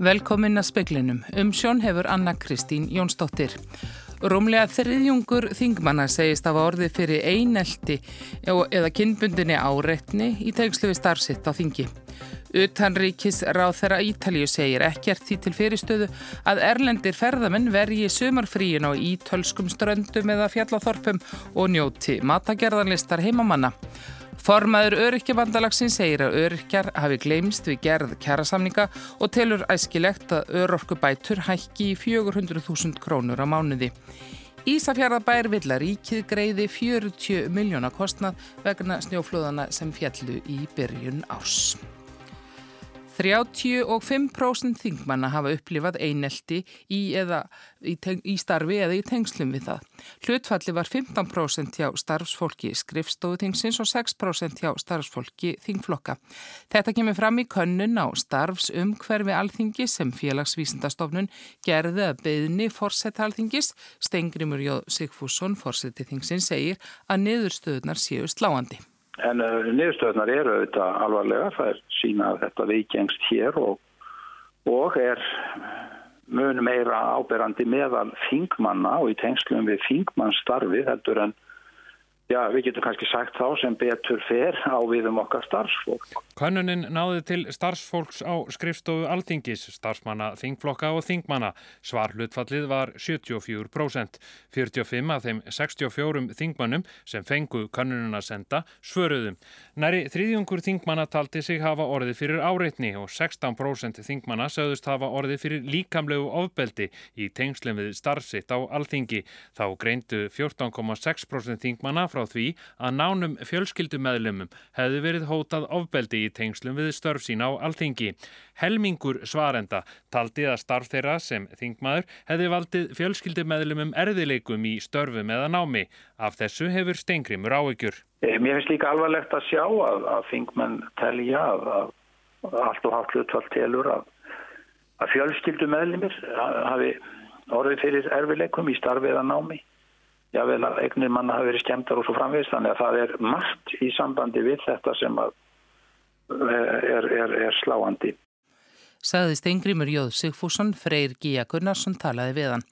Velkomin 0.00 0.56
að 0.56 0.64
speklinum. 0.64 1.18
Um 1.36 1.50
sjón 1.52 1.82
hefur 1.84 2.06
Anna 2.08 2.32
Kristín 2.40 2.86
Jónsdóttir. 2.88 3.52
Rúmlega 4.24 4.64
þriðjungur 4.72 5.50
þingmanna 5.58 6.06
segist 6.08 6.48
af 6.48 6.56
orði 6.56 6.88
fyrir 6.88 7.20
einelti 7.28 7.98
eða 8.48 8.88
kynbundinni 8.96 9.58
áreitni 9.60 10.30
í 10.40 10.54
tegslu 10.56 10.88
við 10.88 10.96
starfsitt 11.02 11.44
á 11.44 11.52
þingi. 11.52 11.84
Utanríkis 12.56 13.42
ráð 13.52 13.76
þeirra 13.82 14.00
Ítalíu 14.08 14.48
segir 14.48 14.86
ekkert 14.88 15.28
því 15.28 15.38
til 15.44 15.52
fyrirstöðu 15.58 16.08
að 16.48 16.62
erlendir 16.70 17.16
ferðamenn 17.20 17.68
vergi 17.72 18.08
sumarfríin 18.08 18.88
á 18.88 18.96
ítölskum 18.96 19.68
ströndum 19.68 20.32
eða 20.32 20.48
fjallathorpum 20.48 21.20
og 21.52 21.74
njóti 21.76 22.22
matagerðanlistar 22.24 23.20
heimamanna. 23.20 23.74
Formaður 24.50 24.96
öryrkjabandalagsinn 24.98 25.92
segir 25.94 26.24
að 26.24 26.32
öryrkjar 26.40 26.88
hafi 26.98 27.20
gleimst 27.22 27.68
við 27.70 27.76
gerð 27.84 28.16
kjærasamninga 28.24 28.88
og 29.22 29.30
telur 29.30 29.62
æskilegt 29.70 30.34
að 30.34 30.50
örorkubætur 30.64 31.44
hækki 31.46 31.92
í 31.92 31.98
400.000 32.00 32.98
krónur 32.98 33.38
á 33.38 33.46
mánuði. 33.46 33.92
Ísafjörðabær 34.66 35.52
vill 35.54 35.70
að 35.70 35.84
ríkið 35.84 36.26
greiði 36.34 36.66
40 36.66 37.46
miljóna 37.54 37.92
kostnað 37.94 38.42
vegna 38.66 38.98
snjóflóðana 39.06 39.70
sem 39.70 39.94
fjallu 39.94 40.42
í 40.50 40.64
byrjun 40.74 41.22
árs. 41.30 41.76
35% 43.20 44.80
þingmanna 44.80 45.28
hafa 45.34 45.52
upplifað 45.52 45.98
einelti 46.00 46.62
í, 46.88 47.12
eða, 47.18 47.42
í, 47.84 47.96
í 48.24 48.36
starfi 48.40 48.78
eða 48.80 48.96
í 48.96 49.02
tengslum 49.04 49.52
við 49.52 49.66
það. 49.66 49.88
Hlutfalli 50.24 50.74
var 50.76 50.88
15% 50.88 51.80
hjá 51.80 51.90
starfsfólki 52.00 52.72
skrifstóðingsins 52.80 53.80
og 53.82 53.90
6% 53.90 54.64
hjá 54.64 54.72
starfsfólki 54.80 55.54
þingflokka. 55.60 56.16
Þetta 56.72 56.94
kemur 56.96 57.18
fram 57.18 57.42
í 57.42 57.48
könnun 57.50 58.00
á 58.00 58.08
starfsumhverfi 58.16 59.36
alþingi 59.36 59.88
sem 59.90 60.12
félagsvísindastofnun 60.16 61.28
gerði 61.66 62.06
að 62.08 62.24
beðni 62.24 62.70
fórsetta 62.72 63.26
alþingis. 63.26 63.74
Stengrimur 64.00 64.64
Jóð 64.64 64.86
Sigfússon, 64.88 65.58
fórseti 65.60 66.08
þingsins, 66.08 66.48
segir 66.48 66.80
að 67.04 67.26
niðurstöðunar 67.26 68.00
séu 68.00 68.30
sláandi. 68.30 68.80
En 69.28 69.42
uh, 69.44 69.68
niðurstöðnar 69.68 70.32
eru 70.32 70.56
auðvitað 70.56 70.98
alvarlega, 71.04 71.52
það 71.56 71.70
er 71.72 71.80
sína 72.00 72.28
að 72.32 72.42
þetta 72.44 72.66
veikjengst 72.70 73.26
hér 73.28 73.58
og, 73.60 73.78
og 74.70 74.96
er 75.00 75.20
mun 76.30 76.62
meira 76.64 76.98
áberandi 77.18 77.66
meðal 77.66 78.10
þingmanna 78.28 78.96
og 79.02 79.12
í 79.12 79.18
tengslum 79.20 79.66
við 79.68 79.82
þingmannstarfi 79.88 80.84
heldur 80.86 81.24
en 81.26 81.34
Já, 82.30 82.44
við 82.54 82.68
getum 82.68 82.84
kannski 82.84 83.08
sagt 83.10 83.34
þá 83.34 83.56
sem 83.58 83.74
betur 83.74 84.20
fer 84.28 84.54
á 84.62 84.78
við 84.86 85.08
um 85.10 85.16
okkar 85.18 85.42
starfsfólk. 85.48 86.04
Könnunin 86.38 86.84
náði 86.94 87.24
til 87.26 87.38
starfsfólks 87.50 88.20
á 88.22 88.46
skrifstofu 88.54 89.08
Altingis, 89.10 89.64
starfsmanna, 89.74 90.36
þingflokka 90.38 90.92
og 90.94 91.02
þingmanna. 91.02 91.50
Svar 91.82 92.14
hlutfallið 92.14 92.68
var 92.70 92.92
74%. 92.94 94.20
45 94.54 95.10
af 95.10 95.26
þeim 95.26 95.40
64 95.50 96.22
þingmannum 96.38 96.84
sem 97.02 97.26
fengu 97.26 97.64
könnununa 97.74 98.22
senda 98.22 98.62
svöruðum. 98.78 99.34
Næri 99.74 100.04
þriðjungur 100.14 100.62
þingmanna 100.62 101.08
taldi 101.10 101.42
sig 101.42 101.58
hafa 101.66 101.82
orði 101.82 102.14
fyrir 102.14 102.44
áreitni 102.46 102.92
og 102.94 103.10
16% 103.10 104.04
þingmanna 104.06 104.46
sögðust 104.46 104.86
hafa 104.86 105.10
orði 105.10 105.40
fyrir 105.42 105.66
líkamlegu 105.66 106.30
ofbeldi 106.44 106.92
í 107.18 107.26
tengslum 107.34 107.82
við 107.82 107.90
starfsitt 107.98 108.54
á 108.54 108.62
Altingi. 108.70 109.24
Þá 109.58 109.66
greindu 109.82 110.24
14,6% 110.30 111.66
þingmanna 111.66 112.06
frá 112.06 112.19
frá 112.20 112.28
því 112.28 112.46
að 112.80 112.96
nánum 112.98 113.36
fjölskyldumæðlumum 113.48 114.50
hefði 114.76 115.00
verið 115.04 115.26
hótað 115.30 115.66
ofbeldi 115.70 116.24
í 116.26 116.32
tengslum 116.36 116.76
við 116.76 116.92
störf 116.94 117.24
sín 117.24 117.40
á 117.40 117.48
alþingi. 117.56 118.12
Helmingur 118.60 119.22
svarenda 119.24 119.82
taldi 120.12 120.44
að 120.44 120.60
starf 120.60 120.90
þeirra 120.92 121.18
sem 121.20 121.48
þingmaður 121.56 122.08
hefði 122.28 122.50
valdið 122.54 122.90
fjölskyldumæðlumum 122.98 123.94
erðileikum 123.96 124.66
í 124.68 124.76
störfum 124.80 125.30
eða 125.30 125.48
námi. 125.48 125.86
Af 126.18 126.36
þessu 126.36 126.68
hefur 126.72 126.98
stengrimur 126.98 127.54
áökjur. 127.56 128.02
Eh, 128.22 128.36
mér 128.38 128.60
finnst 128.60 128.74
líka 128.74 128.90
alvarlegt 128.92 129.32
að 129.32 129.46
sjá 129.48 129.64
að, 129.64 130.04
að 130.16 130.28
þingmenn 130.30 130.80
telja 131.00 131.46
að, 131.54 131.70
að 132.44 132.60
allt 132.66 132.84
og 132.84 132.96
haft 132.98 133.16
hlutvall 133.16 133.48
telur 133.54 133.88
að, 133.88 134.04
að 135.00 135.16
fjölskyldumæðlumir 135.16 136.20
hafi 136.36 136.92
orðið 137.50 137.80
fyrir 137.82 138.12
erfileikum 138.14 138.68
í 138.70 138.76
starfið 138.78 139.14
eða 139.14 139.26
námi 139.26 139.58
jável 140.36 140.62
að 140.66 140.80
eignir 140.84 141.12
manna 141.12 141.38
hafi 141.38 141.50
verið 141.50 141.64
skemmtar 141.64 142.00
og 142.00 142.06
svo 142.06 142.16
framvegist 142.16 142.52
þannig 142.54 142.74
að 142.74 142.82
það 142.82 142.98
er 143.04 143.14
margt 143.34 143.76
í 143.82 143.92
sambandi 143.96 144.42
við 144.46 144.64
þetta 144.66 144.96
sem 145.00 145.22
eh, 145.22 145.30
er, 146.96 147.08
er, 147.22 147.36
er 147.48 147.62
sláandi. 147.62 148.14
Saði 149.00 149.38
Steingrimur 149.38 149.88
Jóð 149.88 150.10
Sigfússon, 150.12 150.74
Freyr 150.76 151.16
Gíja 151.20 151.46
Gunnarsson 151.48 151.96
talaði 151.98 152.36
við 152.36 152.54
hann. 152.54 152.66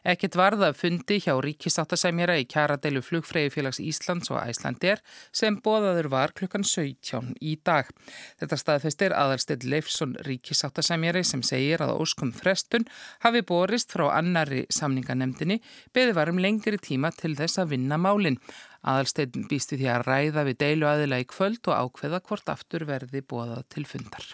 Ekkert 0.00 0.36
varða 0.38 0.70
fundi 0.72 1.18
hjá 1.20 1.34
ríkisáttasemjara 1.44 2.38
í 2.40 2.46
kjaradeilu 2.48 3.02
flugfræðifélags 3.04 3.82
Íslands 3.84 4.30
og 4.32 4.40
Æslandir 4.40 5.02
sem 5.36 5.58
bóðaður 5.60 6.08
var 6.14 6.32
klukkan 6.36 6.64
17 6.64 7.34
í 7.44 7.56
dag. 7.66 7.90
Þetta 8.40 8.60
staðfestir 8.62 9.14
aðalstill 9.16 9.60
Leifsson 9.68 10.16
ríkisáttasemjari 10.24 11.24
sem 11.26 11.44
segir 11.44 11.84
að 11.84 11.96
óskum 12.00 12.32
frestun 12.32 12.88
hafi 13.26 13.44
borist 13.44 13.92
frá 13.92 14.08
annari 14.16 14.64
samninganemdini 14.72 15.60
beði 15.92 16.16
varum 16.16 16.40
lengri 16.40 16.80
tíma 16.80 17.12
til 17.12 17.36
þess 17.36 17.60
að 17.60 17.74
vinna 17.76 18.00
málinn. 18.00 18.40
Aðalsteinn 18.80 19.48
býsti 19.50 19.76
því 19.76 19.90
að 19.92 20.06
ræða 20.08 20.46
við 20.48 20.62
deilu 20.64 20.88
aðila 20.88 21.20
í 21.20 21.28
kvöld 21.28 21.66
og 21.68 21.90
ákveða 21.90 22.24
hvort 22.24 22.54
aftur 22.54 22.88
verði 22.88 23.20
bóðað 23.20 23.66
til 23.76 23.84
fundar. 23.84 24.24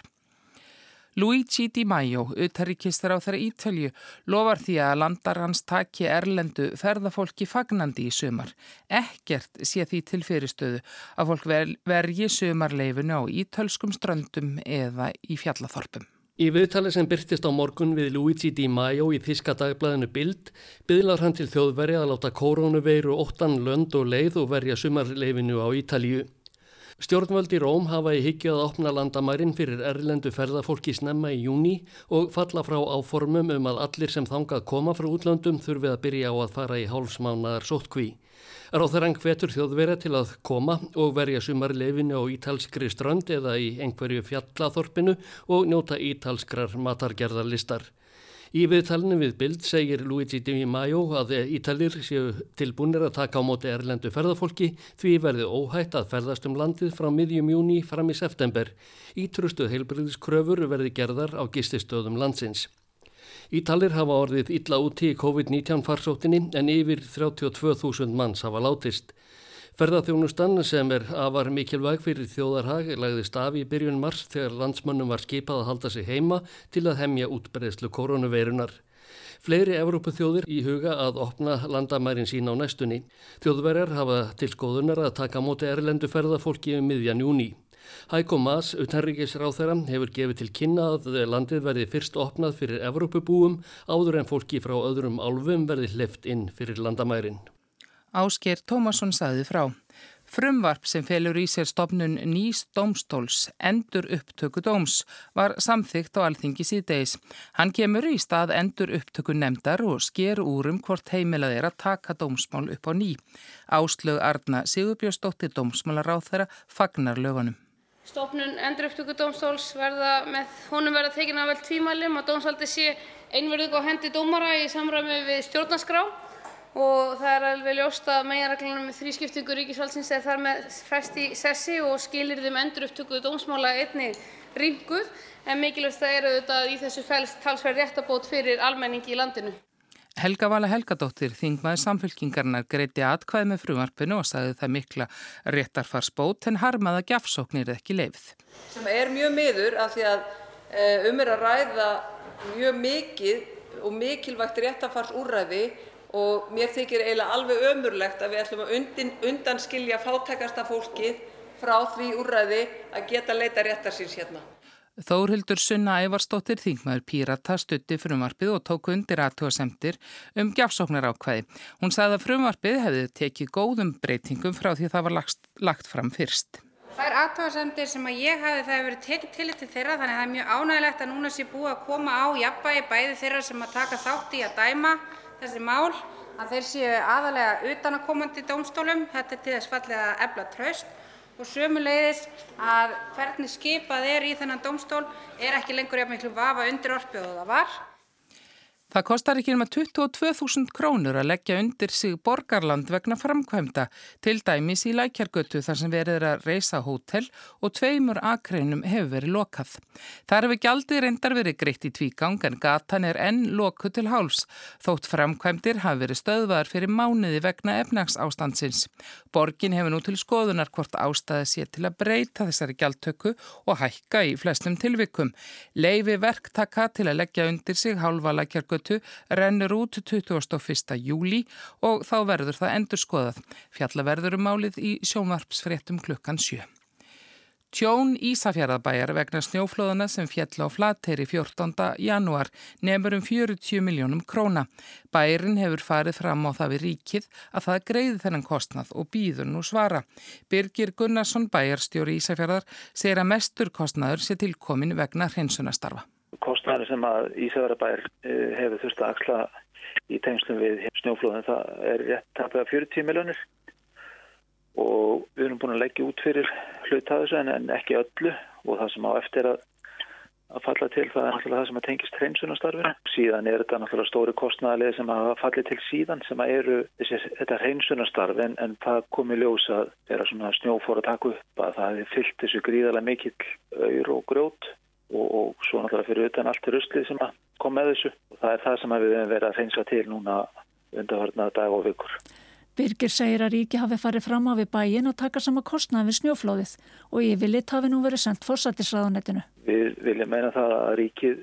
Luigi 1.17 1.67
Di 1.73 1.81
Maio, 1.81 2.27
utarrikistar 2.37 3.09
á 3.09 3.17
þeirra 3.17 3.39
Ítalju, 3.41 3.89
lofar 4.29 4.59
því 4.61 4.75
að 4.85 4.99
landar 5.01 5.39
hans 5.41 5.63
taki 5.65 6.05
erlendu 6.05 6.67
ferðafólki 6.77 7.47
fagnandi 7.49 8.05
í 8.05 8.11
sumar. 8.13 8.51
Ekkert 8.85 9.63
sé 9.65 9.87
því 9.89 10.01
til 10.11 10.19
fyrirstöðu 10.27 10.83
að 11.17 11.31
fólk 11.31 11.47
vergi 11.89 12.29
sumarleifinu 12.29 13.17
á 13.17 13.21
ítölskum 13.33 13.97
ströndum 13.97 14.59
eða 14.61 15.09
í 15.25 15.39
fjallathorpum. 15.41 16.05
Í 16.37 16.51
viðtali 16.53 16.91
sem 16.93 17.09
byrtist 17.09 17.49
á 17.49 17.49
morgun 17.49 17.95
við 17.97 18.11
Luigi 18.13 18.51
Di 18.53 18.67
Maio 18.69 19.09
í 19.09 19.17
Þíska 19.17 19.57
dagblæðinu 19.57 20.13
Bild 20.13 20.51
byðlar 20.85 21.25
hann 21.25 21.33
til 21.33 21.49
þjóðveri 21.49 21.97
að 21.97 22.11
láta 22.11 22.29
koronaveiru 22.29 23.17
óttan 23.17 23.57
lönd 23.65 23.97
og 23.97 24.05
leið 24.13 24.43
og 24.43 24.51
verja 24.53 24.77
sumarleifinu 24.77 25.65
á 25.65 25.73
Ítalju. 25.73 26.27
Stjórnvöld 26.97 27.51
í 27.53 27.59
Róm 27.61 27.83
hafa 27.91 28.09
í 28.17 28.23
higgju 28.25 28.55
að 28.55 28.63
opna 28.63 28.89
landamærin 28.89 29.51
fyrir 29.53 29.83
erlendu 29.85 30.31
ferðafólki 30.33 30.95
snemma 30.97 31.29
í 31.29 31.43
júni 31.43 31.75
og 32.09 32.31
falla 32.33 32.63
frá 32.65 32.79
áformum 32.81 33.51
um 33.53 33.67
að 33.69 33.81
allir 33.83 34.09
sem 34.09 34.25
þangað 34.25 34.63
koma 34.71 34.95
frá 34.97 35.05
útlöndum 35.05 35.59
þurfi 35.61 35.91
að 35.91 35.99
byrja 36.07 36.31
á 36.33 36.35
að 36.41 36.55
fara 36.55 36.79
í 36.81 36.87
hálfsmánaðar 36.89 37.67
sóttkví. 37.69 38.07
Ráþarang 38.73 39.21
hvetur 39.21 39.53
þjóðverja 39.53 39.99
til 40.07 40.13
að 40.17 40.33
koma 40.41 40.79
og 40.97 41.13
verja 41.19 41.43
sumar 41.45 41.75
lefinu 41.77 42.17
á 42.17 42.23
ítalskri 42.33 42.89
strönd 42.89 43.29
eða 43.29 43.53
í 43.61 43.75
einhverju 43.77 44.25
fjallathorpinu 44.31 45.13
og 45.53 45.69
njóta 45.69 46.01
ítalskrar 46.01 46.73
matargerðarlistar. 46.81 47.85
Í 48.55 48.63
viðtalinu 48.71 49.17
við 49.19 49.33
Bild 49.41 49.63
segir 49.67 50.05
Luigi 50.07 50.39
Di 50.39 50.61
Maio 50.63 51.01
að 51.19 51.33
Ítalir 51.57 51.97
séu 51.99 52.31
tilbúinir 52.55 53.03
að 53.03 53.17
taka 53.17 53.41
á 53.43 53.43
móti 53.43 53.67
erlendu 53.67 54.11
ferðarfólki 54.13 54.69
því 55.01 55.17
verði 55.25 55.47
óhætt 55.47 55.97
að 55.99 56.07
ferðast 56.13 56.47
um 56.47 56.55
landið 56.55 56.93
frá 56.95 57.09
miðjum 57.11 57.51
júni 57.51 57.81
fram 57.83 58.07
í 58.07 58.15
september. 58.15 58.71
Ítrustuð 59.19 59.73
heilbriðiskröfur 59.73 60.63
verði 60.71 60.93
gerðar 60.95 61.35
á 61.35 61.43
gististöðum 61.51 62.15
landsins. 62.21 62.69
Ítalir 63.51 63.95
hafa 63.95 64.15
orðið 64.23 64.53
illa 64.55 64.79
úti 64.79 65.11
í 65.11 65.19
COVID-19 65.19 65.83
farsóttinni 65.83 66.45
en 66.55 66.71
yfir 66.71 67.03
32.000 67.03 68.15
manns 68.15 68.47
hafa 68.47 68.63
látist. 68.63 69.11
Ferðarþjónustan 69.77 70.57
sem 70.65 70.89
er 70.89 71.03
afar 71.13 71.51
mikilvæg 71.53 71.99
fyrir 72.01 72.25
þjóðarhag 72.31 72.87
lagðist 72.97 73.35
af 73.37 73.53
í 73.53 73.61
byrjun 73.69 73.99
mars 74.01 74.23
þegar 74.31 74.55
landsmönnum 74.57 75.11
var 75.13 75.21
skipað 75.21 75.59
að 75.61 75.67
halda 75.67 75.89
sig 75.93 76.07
heima 76.07 76.39
til 76.73 76.81
að 76.89 76.95
hemja 77.03 77.27
útbreðslu 77.35 77.91
koronaveirunar. 77.93 78.71
Fleiri 79.45 79.75
Evrópuþjóðir 79.77 80.47
í 80.49 80.63
huga 80.65 80.95
að 81.03 81.19
opna 81.21 81.59
landamærin 81.69 82.25
sín 82.25 82.49
á 82.49 82.57
næstunni. 82.57 83.03
Þjóðverjar 83.45 83.93
hafa 83.93 84.15
til 84.41 84.49
skoðunar 84.55 85.03
að 85.03 85.13
taka 85.19 85.43
móti 85.45 85.69
erlendu 85.69 86.09
ferðarfólki 86.09 86.73
um 86.79 86.89
miðjan 86.89 87.21
júni. 87.21 87.51
Hæko 88.09 88.39
Maas, 88.41 88.71
utanríkisráð 88.73 89.59
þeirra, 89.59 89.75
hefur 89.91 90.13
gefið 90.15 90.39
til 90.39 90.47
kynna 90.57 90.87
að 90.95 91.19
landið 91.29 91.61
verði 91.69 91.85
fyrst 91.91 92.17
opnað 92.17 92.57
fyrir 92.63 92.81
Evrópubúum 92.89 93.59
áður 93.85 94.23
en 94.23 94.31
fólki 94.33 94.57
frá 94.57 94.73
öðrum 94.79 95.21
álfum 95.21 95.69
verði 95.69 95.91
hleft 95.93 96.25
inn 96.25 96.47
fyrir 96.57 96.81
landamærin. 96.81 97.37
Ásker 98.17 98.63
Tómasson 98.65 99.11
saði 99.13 99.43
frá. 99.45 99.67
Frumvarp 100.27 100.87
sem 100.89 101.05
felur 101.07 101.37
í 101.39 101.45
sér 101.47 101.67
stopnun 101.69 102.17
nýst 102.27 102.67
domstóls 102.75 103.45
endur 103.69 104.09
upptöku 104.17 104.63
dóms 104.65 105.03
var 105.37 105.55
samþygt 105.63 106.19
á 106.19 106.25
alþingi 106.25 106.65
síðdeis. 106.67 107.15
Hann 107.55 107.71
kemur 107.77 108.09
í 108.09 108.17
stað 108.19 108.51
endur 108.57 108.91
upptöku 108.97 109.37
nefndar 109.37 109.85
og 109.85 110.03
sker 110.03 110.41
úrum 110.43 110.81
hvort 110.83 111.13
heimilað 111.13 111.55
er 111.59 111.69
að 111.69 111.77
taka 111.85 112.17
dómsmál 112.17 112.67
upp 112.73 112.91
á 112.91 112.93
ný. 112.97 113.13
Áslög 113.71 114.19
Arna 114.19 114.65
Sigurbjörnsdóttir 114.65 115.53
dómsmálar 115.55 116.11
á 116.11 116.17
þeirra 116.19 116.51
fagnar 116.67 117.21
lögunum. 117.21 117.55
stofnun 118.07 118.59
endurupptökudómstóls 118.63 119.73
verða 119.75 120.11
með 120.31 120.45
honum 120.71 120.93
verða 120.95 121.11
tekin 121.11 121.37
af 121.37 121.49
vel 121.49 121.59
tvímælum 121.63 122.19
að 122.19 122.29
dómsvaldi 122.29 122.67
sé 122.67 122.95
einverðug 123.31 123.75
á 123.75 123.81
hendi 123.83 124.09
dómara 124.09 124.53
í 124.63 124.69
samræmi 124.71 125.25
við 125.27 125.43
stjórnarskrá 125.49 126.26
og 126.77 127.15
það 127.17 127.31
er 127.33 127.45
alveg 127.51 127.77
ljóst 127.79 128.09
að 128.11 128.27
meginreglunum 128.29 128.89
með 128.89 128.97
þrískiptingu 128.99 129.55
ríkisvaldsins 129.57 130.11
er 130.13 130.25
þar 130.25 130.41
með 130.43 130.65
fest 130.85 131.15
í 131.17 131.29
sessi 131.37 131.79
og 131.81 131.95
skilyrðum 132.01 132.59
endurupptöku 132.61 133.21
dómsmála 133.23 133.73
einnig 133.81 134.19
rýmkuð 134.57 135.07
en 135.49 135.61
mikilvægast 135.63 136.03
það 136.03 136.17
er 136.17 136.27
auðvitað 136.29 136.69
í 136.69 136.75
þessu 136.83 137.05
felst 137.07 137.39
talsverð 137.41 137.81
réttabót 137.81 138.29
fyrir 138.29 138.61
almenningi 138.61 139.15
í 139.15 139.17
landinu. 139.17 139.53
Helga 140.17 140.49
Vala 140.49 140.69
Helgadóttir, 140.69 141.33
þingmaður 141.37 141.81
samfélkingarnar, 141.83 142.65
greiti 142.69 143.03
atkvæð 143.05 143.51
með 143.51 143.59
frumarpinu 143.61 144.17
og 144.17 144.25
sagði 144.25 144.55
það 144.57 144.71
mikla 144.73 145.09
réttarfarsbót 145.53 146.47
en 146.49 146.57
harmaða 146.63 147.03
gjafsóknir 147.11 147.69
ekki 147.75 147.97
leifð. 147.99 148.31
Sem 148.73 148.87
er 148.89 149.13
mjög 149.13 149.35
miður 149.37 149.77
af 149.83 149.93
því 149.93 150.07
að 150.09 150.23
eh, 150.73 151.05
um 151.11 151.21
er 151.21 151.33
að 151.35 151.45
ræða 151.45 151.91
mjög 152.55 152.81
mikið 152.81 153.85
og 153.85 153.93
mikilvægt 153.93 154.57
réttarfarsúræði 154.65 155.63
og 156.15 156.51
mér 156.55 156.69
þykir 156.75 157.03
eiginlega 157.03 157.33
alveg 157.35 157.65
ömurlegt 157.71 158.21
að 158.21 158.35
við 158.35 158.43
ætlum 158.43 158.61
að 158.65 158.75
undin, 158.77 159.15
undanskilja 159.31 159.97
fátækasta 160.03 160.67
fólkið 160.67 161.23
frá 161.61 161.79
því 161.95 162.11
úræði 162.21 162.61
að 162.93 163.09
geta 163.11 163.35
leita 163.35 163.65
réttar 163.65 163.95
síns 163.95 164.15
hérna. 164.19 164.43
Þórhildur 164.97 165.59
Sunna 165.61 165.99
Ævarstóttir 166.01 166.57
þingmaður 166.57 167.03
Pírata 167.05 167.57
stutti 167.61 167.99
frumarpið 168.01 168.55
og 168.55 168.63
tók 168.65 168.87
undir 168.89 169.19
aðtúasemtir 169.21 169.99
um 170.33 170.49
gjafsóknar 170.57 171.05
ákvæði. 171.11 171.43
Hún 171.83 171.93
sagði 171.93 172.17
að 172.17 172.23
frumarpið 172.23 172.79
hefði 172.81 173.03
tekið 173.19 173.51
góðum 173.53 173.91
breytingum 174.01 174.55
frá 174.57 174.71
því 174.73 174.89
það 174.95 175.05
var 175.09 175.15
lagt, 175.19 175.51
lagt 175.61 175.91
fram 175.91 176.09
fyrst. 176.09 176.63
Það 176.97 177.11
er 177.11 177.15
aðtúasemtir 177.21 177.89
sem 177.91 178.09
að 178.09 178.23
ég 178.23 178.41
hafi 178.41 178.63
það 178.65 178.73
hefur 178.73 178.87
verið 178.87 179.05
tekið 179.05 179.35
til 179.35 179.47
til 179.59 179.69
þeirra 179.75 179.99
þannig 179.99 180.15
að 180.15 180.17
það 180.17 180.25
er 180.25 180.33
mjög 180.33 180.51
ánægilegt 180.55 181.03
að 181.05 181.11
núna 181.11 181.29
sé 181.35 181.45
búið 181.51 181.69
að 181.75 181.83
koma 181.85 182.17
á 182.17 182.25
jafnbægi 182.41 182.83
bæði 182.89 183.15
þeirra 183.21 183.41
sem 183.45 183.61
að 183.61 183.75
taka 183.77 183.99
þátt 184.01 184.33
í 184.33 184.41
að 184.47 184.57
dæma 184.57 184.93
þessi 185.41 185.63
mál 185.63 185.91
að 186.37 186.53
þeir 186.53 186.65
séu 186.69 186.93
aðalega 187.01 187.73
utanakomandi 187.73 188.45
dómstólum. 188.47 189.05
Þetta 189.13 189.35
er 189.35 189.43
til 189.43 189.53
þess 189.55 189.71
fallið 189.73 189.99
að 190.03 190.23
ebla 190.27 190.47
tröst 190.53 190.95
og 191.37 191.45
sömuleiðis 191.45 192.23
að 192.57 192.95
hvernig 193.17 193.53
skipað 193.53 194.07
er 194.09 194.25
í 194.25 194.33
þennan 194.37 194.63
dómstól 194.65 195.03
er 195.37 195.59
ekki 195.59 195.77
lengur 195.77 196.01
jafn 196.01 196.15
miklu 196.15 196.33
vafa 196.33 196.65
undirorpið 196.71 197.25
og 197.25 197.37
það 197.41 197.53
var. 197.53 197.77
Það 198.97 199.03
kostar 199.05 199.37
ekki 199.37 199.53
um 199.53 199.61
að 199.61 199.75
22.000 199.75 200.71
krónur 200.73 201.17
að 201.21 201.27
leggja 201.29 201.59
undir 201.61 201.91
sig 201.93 202.15
borgarland 202.25 202.87
vegna 202.89 203.13
framkvæmda, 203.13 203.83
til 204.25 204.39
dæmis 204.41 204.87
í 204.89 204.93
lækjargötu 204.97 205.59
þar 205.61 205.77
sem 205.77 205.91
verið 205.93 206.15
er 206.15 206.23
að 206.31 206.47
reysa 206.47 206.79
hótel 206.81 207.27
og 207.61 207.75
tveimur 207.77 208.17
akreinum 208.25 208.81
hefur 208.89 209.11
verið 209.11 209.35
lokað. 209.35 209.75
Það 210.25 210.47
hefur 210.47 210.59
gjaldið 210.63 211.01
reyndar 211.05 211.35
verið 211.37 211.57
greitt 211.61 211.85
í 211.85 211.91
tvígang 211.93 212.47
en 212.49 212.57
gatan 212.63 213.05
er 213.05 213.19
enn 213.21 213.43
lokuð 213.59 213.93
til 213.99 214.07
háls, 214.09 214.47
þótt 214.81 215.11
framkvæmdir 215.11 215.83
hafi 215.85 216.01
verið 216.01 216.21
stöðvar 216.23 216.73
fyrir 216.73 216.89
mánuði 216.89 217.43
vegna 217.45 217.77
efnags 217.83 218.17
ástandsins. 218.17 218.87
Borgin 219.29 219.77
hefur 219.77 219.93
nú 219.93 220.01
til 220.01 220.17
skoðunar 220.17 220.73
hvort 220.73 220.97
ástæði 220.97 221.51
sé 221.53 221.67
til 221.69 221.85
að 221.85 221.99
breyta 222.01 222.49
þessari 222.49 222.73
gjaldtöku 222.81 223.37
og 223.67 223.77
hækka 223.77 224.25
í 224.25 224.33
flestum 224.41 224.73
tilvikum. 224.81 225.35
Leifi 225.77 226.17
verktaka 226.17 226.89
til 226.89 227.11
að 227.11 227.21
leggja 227.21 227.49
undir 227.53 227.77
sig 227.77 228.01
hálfa 228.01 228.33
lækjargötu 228.33 228.86
Hringbrautargötu 228.87 229.01
rennur 229.29 229.71
út 229.73 229.99
21. 230.03 230.95
júli 230.97 231.45
og 231.81 232.05
þá 232.07 232.25
verður 232.25 232.57
það 232.57 232.75
endur 232.75 233.01
skoðað. 233.01 233.43
Fjallaverður 233.71 234.37
um 234.37 234.47
málið 234.47 234.79
í 234.79 234.97
sjónvarpsfréttum 235.03 235.99
klukkan 235.99 236.37
7. 236.37 236.63
Tjón 237.67 238.13
Ísafjörðabæjar 238.15 239.11
vegna 239.11 239.41
snjóflóðana 239.43 240.07
sem 240.07 240.25
fjall 240.25 240.63
á 240.63 240.67
flateri 240.71 241.25
14. 241.27 241.73
januar 241.99 242.47
nefnur 242.81 243.17
um 243.17 243.21
40 243.21 243.83
miljónum 243.83 244.23
króna. 244.23 244.65
Bærin 245.11 245.59
hefur 245.59 245.83
farið 245.83 246.15
fram 246.21 246.47
á 246.47 246.55
það 246.55 246.73
við 246.73 246.83
ríkið 246.87 247.29
að 247.51 247.67
það 247.67 247.85
greiði 247.91 248.17
þennan 248.23 248.47
kostnað 248.47 248.95
og 248.95 249.11
býður 249.11 249.51
nú 249.51 249.61
svara. 249.67 250.05
Birgir 250.47 250.95
Gunnarsson, 250.95 251.51
bæjarstjóri 251.51 252.21
Ísafjörðar, 252.21 252.63
segir 252.95 253.19
að 253.19 253.33
mestur 253.35 253.69
kostnaður 253.69 254.23
sé 254.23 254.39
tilkomin 254.39 254.95
vegna 254.95 255.27
hreinsunastarfa 255.27 256.07
kostnæri 256.45 256.87
sem 256.89 257.05
að 257.07 257.31
Ísafjörðabær 257.47 258.03
eh, 258.23 258.57
hefur 258.57 258.83
þurft 258.83 259.03
að 259.03 259.13
axla 259.13 259.39
í 260.11 260.19
tengslum 260.23 260.59
við 260.61 260.83
snjóflóðin 261.01 261.47
það 261.47 261.87
er 261.91 262.03
rétt 262.09 262.27
taplega 262.37 262.69
40 262.71 263.07
miljónir 263.07 263.39
og 264.77 265.25
við 265.35 265.47
erum 265.47 265.61
búin 265.61 265.75
að 265.75 265.83
leggja 265.85 266.05
út 266.05 266.21
fyrir 266.23 266.51
hlut 266.87 267.09
að 267.11 267.25
þessu 267.25 267.41
en 267.41 267.73
ekki 267.73 267.97
öllu. 267.97 268.35
Og 268.67 268.79
það 268.81 268.93
sem 268.93 269.07
á 269.07 269.11
eftir 269.17 269.47
að, 269.47 269.59
að 270.53 270.65
falla 270.65 270.87
til 270.93 271.05
það 271.13 271.27
er 271.27 271.35
náttúrulega 271.35 271.59
það 271.59 271.69
sem 271.69 271.79
að 271.79 271.85
tengist 271.87 272.17
hreinsunastarfinu. 272.19 272.93
Síðan 273.13 273.49
er 273.49 273.63
þetta 273.63 273.79
náttúrulega 273.83 274.11
stóri 274.11 274.35
kostnæli 274.41 274.89
sem 274.97 275.13
að 275.13 275.29
falli 275.41 275.63
til 275.69 275.79
síðan 275.87 276.25
sem 276.27 276.43
að 276.43 276.55
eru 276.57 276.79
þessi, 276.99 277.21
þetta 277.39 277.61
hreinsunastarf 277.63 278.41
en, 278.43 278.57
en 278.63 278.75
það 278.83 279.05
komi 279.17 279.39
ljós 279.39 279.69
að 279.73 279.93
vera 280.11 280.27
svona 280.29 280.51
snjófór 280.59 281.01
að 281.01 281.09
taka 281.09 281.31
upp 281.33 281.63
að 281.63 281.79
það 281.79 281.87
hefði 281.87 282.09
fyllt 282.15 282.43
þessu 282.43 282.65
gríðarlega 282.67 283.09
mikill 283.09 283.37
auður 283.77 284.13
og 284.17 284.27
grjót 284.33 284.69
og, 285.13 285.27
og 285.39 285.67
svo 285.69 285.83
náttúrulega 285.83 286.09
fyrir 286.09 286.31
utan 286.31 286.49
allt 286.51 286.71
ruslið 286.73 287.07
sem 287.07 287.21
kom 287.61 287.77
með 287.77 287.93
þessu 287.93 288.11
og 288.33 288.41
það 288.41 288.55
er 288.55 288.65
það 288.65 288.81
sem 288.81 288.97
við 288.97 289.15
hefum 289.15 289.31
verið 289.33 289.47
að 289.49 289.61
reynsa 289.61 289.85
til 289.91 290.03
núna 290.09 290.41
undarhörna 290.97 291.49
dag 291.55 291.73
og 291.73 291.85
vikur. 291.87 292.19
Birgir 292.77 293.09
segir 293.09 293.41
að 293.41 293.55
ríki 293.55 293.79
hafi 293.81 293.97
farið 293.97 294.27
fram 294.27 294.49
á 294.51 294.53
við 294.59 294.67
bæin 294.69 295.09
og 295.09 295.15
taka 295.17 295.41
sama 295.41 295.63
kostnað 295.65 296.11
við 296.11 296.19
snjóflóðið 296.19 296.73
og 297.09 297.23
yfirleitt 297.25 297.73
hafi 297.73 297.89
nú 297.89 298.03
verið 298.03 298.21
sendt 298.21 298.45
fórsættisraðunetinu. 298.45 299.41
Við 299.65 299.95
viljum 300.05 300.29
meina 300.29 300.51
það 300.53 300.75
að 300.75 300.93
ríkið 301.01 301.39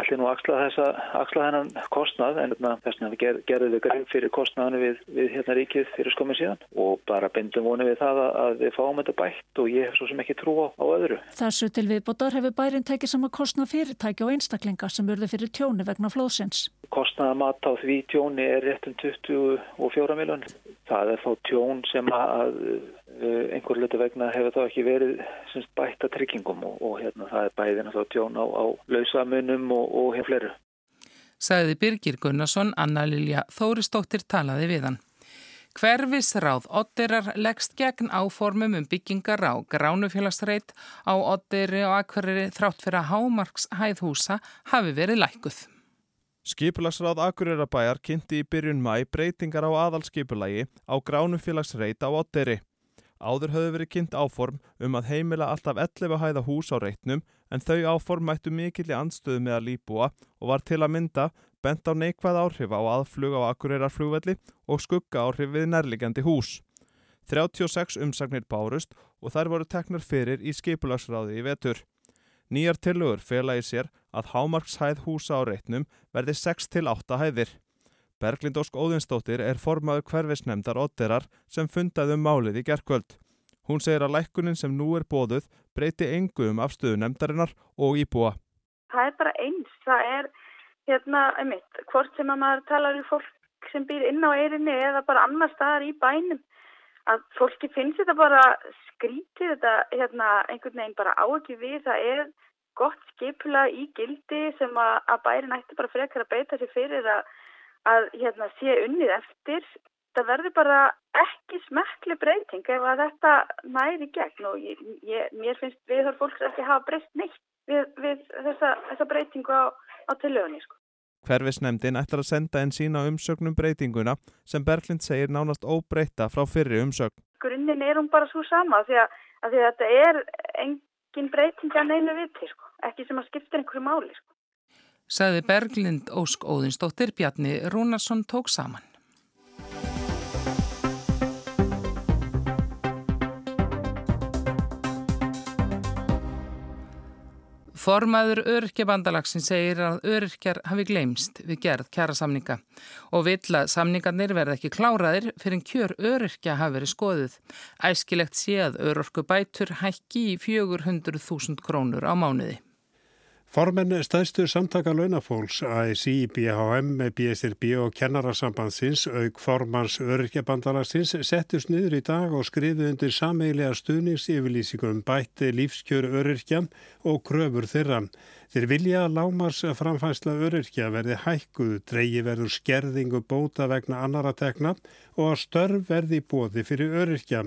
allir 0.00 0.20
nú 0.20 0.28
axla 0.30 0.58
þessa, 0.66 0.86
axla 1.20 1.46
þennan 1.46 1.70
kostnað 1.94 2.40
en 2.42 2.54
þess 2.56 3.00
vegna 3.00 3.20
ger, 3.20 3.40
gerðum 3.48 3.74
við 3.74 3.82
greið 3.86 4.04
fyrir 4.12 4.32
kostnaðinu 4.34 4.80
við, 4.82 5.02
við 5.18 5.30
hérna 5.34 5.56
ríkið 5.58 5.92
fyrir 5.94 6.16
skomið 6.16 6.40
síðan 6.40 6.64
og 6.84 7.00
bara 7.08 7.30
bindum 7.32 7.68
vonið 7.70 7.92
við 7.92 8.00
það 8.02 8.22
að 8.26 8.58
við 8.62 8.74
fáum 8.76 9.00
þetta 9.00 9.16
bætt 9.22 9.62
og 9.62 9.70
ég 9.72 9.88
hef 9.88 9.98
svo 9.98 10.10
sem 10.10 10.22
ekki 10.24 10.38
trú 10.40 10.56
á, 10.60 10.66
á 10.76 10.84
öðru. 10.84 11.20
Þessu 11.40 11.70
til 11.72 11.86
viðbótar 11.90 12.36
hefur 12.36 12.56
bærin 12.60 12.86
tekið 12.86 13.12
sama 13.14 13.32
kostnað 13.32 13.72
fyrirtæki 13.72 14.26
og 14.26 14.34
einstaklinga 14.36 14.90
sem 14.92 15.14
urðu 15.14 15.30
fyrir 15.32 15.52
tjóni 15.56 15.86
vegna 15.88 16.12
flóðsins. 16.12 16.66
Kostnaðamat 16.92 17.64
á 17.66 17.72
því 17.80 18.02
tjóni 18.12 18.46
er 18.46 18.66
rétt 18.66 18.86
um 18.90 18.96
24 19.00 20.20
miljónir. 20.20 20.52
Það 20.86 21.16
er 21.16 21.24
þá 21.24 21.32
tjón 21.48 21.82
sem 21.90 22.12
að 22.14 22.60
Eh, 23.16 23.54
einhver 23.56 23.78
luti 23.80 23.96
vegna 23.96 24.26
hefur 24.28 24.52
þá 24.52 24.58
ekki 24.66 24.82
verið 24.84 25.20
semst, 25.48 25.70
bætta 25.78 26.08
tryggingum 26.12 26.58
og, 26.68 26.74
og 26.84 26.98
hérna 27.00 27.28
það 27.30 27.46
er 27.46 27.54
bæðin 27.56 27.88
að 27.88 27.94
þá 27.96 28.10
tjón 28.12 28.34
á, 28.36 28.44
á 28.44 28.64
lausamunum 28.92 29.70
og, 29.72 29.85
og 29.86 30.14
hér 30.16 30.28
fleru. 30.28 30.52
Saði 31.38 31.76
Birgir 31.76 32.16
Gunnarsson, 32.20 32.72
Anna 32.76 33.04
Lilja 33.06 33.44
Þóristóttir 33.52 34.24
talaði 34.24 34.70
við 34.70 34.88
hann. 34.88 34.98
Hverfisráð 35.76 36.64
Otterar 36.72 37.34
leggst 37.36 37.74
gegn 37.76 38.08
áformum 38.08 38.78
um 38.78 38.84
byggingar 38.88 39.42
á 39.44 39.60
gránufélagsreit 39.68 40.72
á 41.04 41.12
Otteri 41.12 41.82
og 41.84 41.98
Akvariri 41.98 42.46
þrátt 42.48 42.80
fyrir 42.80 43.02
að 43.02 43.10
Hámarks 43.10 43.68
hæðhúsa 43.76 44.38
hafi 44.72 44.94
verið 44.96 45.20
lækuð. 45.20 45.58
Skipulagsráð 46.46 47.20
Akureyra 47.26 47.66
kynnti 48.00 48.40
í 48.40 48.46
byrjun 48.48 48.80
mæ 48.80 49.04
breytingar 49.04 49.68
á 49.68 49.70
aðalskipulagi 49.84 50.64
á 50.88 50.94
gránufélagsreit 50.96 52.00
á 52.00 52.08
Otteri. 52.08 52.60
Áður 53.20 53.52
höfðu 53.52 53.72
verið 53.76 53.92
kynnt 53.92 54.14
áform 54.16 54.60
um 54.80 54.96
að 54.96 55.08
heimila 55.12 55.50
alltaf 55.52 55.76
11 55.76 56.16
hæða 56.20 56.44
hús 56.46 56.72
á 56.72 56.80
reitnum 56.80 57.20
en 57.50 57.62
þau 57.62 57.96
áform 57.96 58.28
mættu 58.28 58.50
mikill 58.50 58.90
í 58.90 58.96
andstöðu 58.96 59.42
með 59.44 59.56
að 59.56 59.66
líbúa 59.70 60.10
og 60.12 60.48
var 60.50 60.64
til 60.66 60.80
að 60.82 60.94
mynda 60.96 61.26
bent 61.62 61.88
á 61.90 61.92
neikvæð 61.94 62.38
áhrif 62.42 62.74
á 62.74 62.80
aðflug 62.98 63.34
á 63.34 63.40
Akureyrarflugvelli 63.50 64.36
og 64.70 64.82
skugga 64.82 65.26
áhrif 65.26 65.52
við 65.54 65.68
nærligjandi 65.72 66.24
hús. 66.26 66.60
36 67.26 67.98
umsagnir 68.02 68.46
bárust 68.46 68.94
og 69.20 69.34
þær 69.34 69.50
voru 69.50 69.66
teknar 69.66 70.04
fyrir 70.04 70.42
í 70.42 70.54
skipulagsráði 70.54 71.40
í 71.40 71.46
vetur. 71.46 71.82
Nýjar 72.50 72.78
tilugur 72.78 73.22
fela 73.22 73.56
í 73.58 73.62
sér 73.66 73.90
að 74.14 74.30
hámarkshæð 74.34 75.02
húsa 75.06 75.40
á 75.40 75.42
reitnum 75.48 75.86
verði 76.14 76.36
6-8 76.38 77.18
hæðir. 77.18 77.50
Berglind 78.22 78.56
Ósk 78.56 78.78
Óðinsdóttir 78.78 79.42
er 79.44 79.58
formaður 79.60 80.06
hverfisnemdar 80.08 80.78
Otterar 80.80 81.26
sem 81.50 81.68
fundaði 81.68 82.14
um 82.16 82.22
málið 82.24 82.62
í 82.62 82.66
gerkvöld. 82.70 83.18
Hún 83.68 83.82
segir 83.84 84.04
að 84.06 84.14
lækkunin 84.16 84.58
sem 84.58 84.74
nú 84.78 84.94
er 84.98 85.06
bóðuð 85.12 85.48
breyti 85.76 86.08
engu 86.16 86.50
um 86.50 86.60
afstöðu 86.62 86.98
nemdarinnar 87.02 87.54
og 87.78 87.98
íbúa. 88.02 88.34
Það 88.92 89.08
er 89.10 89.16
bara 89.20 89.32
eins. 89.42 89.72
Það 89.86 90.10
er 90.18 90.28
hérna, 90.90 91.22
einmitt, 91.40 91.80
hvort 91.92 92.12
sem 92.16 92.30
að 92.30 92.42
maður 92.42 92.66
talar 92.70 92.98
um 92.98 93.08
fólk 93.10 93.72
sem 93.72 93.86
býr 93.88 94.06
inn 94.08 94.22
á 94.22 94.30
eirinni 94.30 94.74
eða 94.88 95.02
bara 95.06 95.26
annar 95.26 95.52
staðar 95.54 95.86
í 95.86 95.92
bænum. 96.02 96.42
Að 97.10 97.22
fólki 97.38 97.70
finnst 97.74 98.00
þetta 98.00 98.16
bara 98.18 98.42
skrítið, 98.88 99.52
þetta 99.54 99.74
hérna, 99.92 100.30
einhvern 100.50 100.80
veginn 100.80 100.98
bara 100.98 101.14
á 101.18 101.24
ekki 101.26 101.58
við. 101.58 101.80
Það 101.86 102.06
er 102.12 102.22
gott 102.78 103.10
skipula 103.14 103.66
í 103.70 103.88
gildi 103.98 104.42
sem 104.58 104.78
að, 104.78 104.96
að 105.10 105.22
bærin 105.26 105.58
ætti 105.58 105.78
bara 105.78 105.92
frekar 105.92 106.24
að 106.24 106.32
beita 106.34 106.58
sér 106.60 106.72
fyrir 106.74 107.10
að 107.10 107.26
að 107.86 108.08
hérna, 108.18 108.48
sé 108.60 108.78
unnið 108.84 109.12
eftir 109.20 109.66
þetta 110.16 110.30
verður 110.30 110.52
bara 110.56 110.78
ekki 111.20 111.58
smekkli 111.66 112.16
breyting 112.16 112.68
ef 112.72 112.84
að 112.88 113.02
þetta 113.02 113.32
næri 113.68 114.06
gegn 114.14 114.48
og 114.48 114.62
ég, 114.64 114.80
ég, 115.04 115.28
mér 115.36 115.58
finnst 115.60 115.78
viðhör 115.90 116.16
fólks 116.16 116.40
ekki 116.48 116.64
hafa 116.64 116.84
breyst 116.86 117.10
neitt 117.20 117.36
við, 117.68 117.84
við 118.00 118.22
þessa, 118.46 118.70
þessa 118.88 119.06
breytingu 119.10 119.52
á, 119.52 119.68
á 120.08 120.12
tilögunni 120.22 120.62
sko. 120.64 120.78
Hverfisnemdin 121.26 122.00
ætlar 122.00 122.22
að 122.22 122.30
senda 122.30 122.62
en 122.62 122.72
sína 122.72 123.04
umsögnum 123.10 123.56
breytinguna 123.58 124.16
sem 124.48 124.64
Berglind 124.64 125.04
segir 125.04 125.28
nánast 125.28 125.66
óbreyta 125.68 126.30
frá 126.32 126.46
fyrri 126.48 126.80
umsögn. 126.80 127.18
Grunninn 127.42 127.84
er 127.84 128.00
hún 128.00 128.08
bara 128.08 128.30
svo 128.32 128.46
sama 128.48 128.84
því 128.88 129.00
að, 129.02 129.20
að, 129.42 129.52
því 129.52 129.60
að 129.60 129.68
þetta 129.68 129.92
er 130.00 130.22
engin 130.64 131.32
breyting 131.34 131.76
að 131.76 131.92
neina 131.92 132.16
við 132.22 132.32
til 132.40 132.50
sko, 132.54 132.72
ekki 132.88 133.04
sem 133.04 133.20
að 133.20 133.28
skipta 133.28 133.60
einhverju 133.60 133.84
máli 133.84 134.12
sko. 134.16 134.30
Saði 135.06 135.44
Berglind 135.46 136.08
Ósk 136.10 136.48
Óðinsdóttir 136.48 137.12
Bjarni 137.14 137.60
Rúnarsson 137.70 138.24
tók 138.26 138.48
saman. 138.50 138.95
Formaður 147.86 148.40
öryrkjabandalagsinn 148.50 149.44
segir 149.46 149.78
að 149.78 150.00
öryrkjar 150.10 150.58
hafi 150.66 150.84
gleymst 150.88 151.38
við 151.46 151.60
gerð 151.68 151.90
kjærasamninga 151.94 152.56
og 153.14 153.22
vill 153.28 153.58
að 153.60 153.70
samningarnir 153.70 154.34
verða 154.34 154.56
ekki 154.58 154.72
kláraðir 154.74 155.28
fyrir 155.38 155.60
en 155.60 155.64
kjör 155.70 155.94
öryrkja 156.10 156.58
hafi 156.58 156.78
verið 156.80 156.94
skoðuð. 156.96 157.38
Æskilegt 157.86 158.42
sé 158.42 158.58
að 158.66 158.82
öryrkubætur 158.90 159.76
hækki 159.84 160.32
í 160.32 160.38
400.000 160.42 161.62
krónur 161.62 162.10
á 162.10 162.14
mánuði. 162.18 162.58
Formenn 163.46 163.94
stæðstu 164.04 164.44
samtaka 164.50 164.92
launafólks 164.92 165.62
ASI, 165.64 166.26
BHM, 166.34 166.98
BSRB 167.16 167.70
og 167.80 167.94
kennarasambandsins 167.96 169.06
auk 169.06 169.38
formans 169.40 170.00
öryrkjabandalagsins 170.02 171.14
settust 171.24 171.70
niður 171.72 171.96
í 171.96 172.02
dag 172.04 172.34
og 172.34 172.44
skrifið 172.48 172.90
undir 172.90 173.14
sameigilega 173.14 173.78
stuðningsyfirlýsingum 173.78 175.04
bætti 175.06 175.52
lífskjör 175.54 176.10
öryrkjam 176.20 176.68
og 177.06 177.22
kröfur 177.30 177.70
þeirra. 177.70 178.02
Þeir 178.52 178.68
vilja 178.70 179.06
að 179.06 179.16
lámars 179.16 179.62
framfæsla 179.78 180.36
öryrkja 180.46 180.90
verði 180.94 181.16
hækkuð, 181.24 181.72
dreyi 181.88 182.26
verður 182.26 182.52
skerðingu 182.52 183.22
bóta 183.30 183.70
vegna 183.70 184.02
annara 184.04 184.34
tekna 184.36 184.76
og 185.16 185.32
að 185.32 185.42
störf 185.46 185.90
verði 185.90 186.20
bóði 186.20 186.66
fyrir 186.66 186.94
öryrkja. 187.02 187.46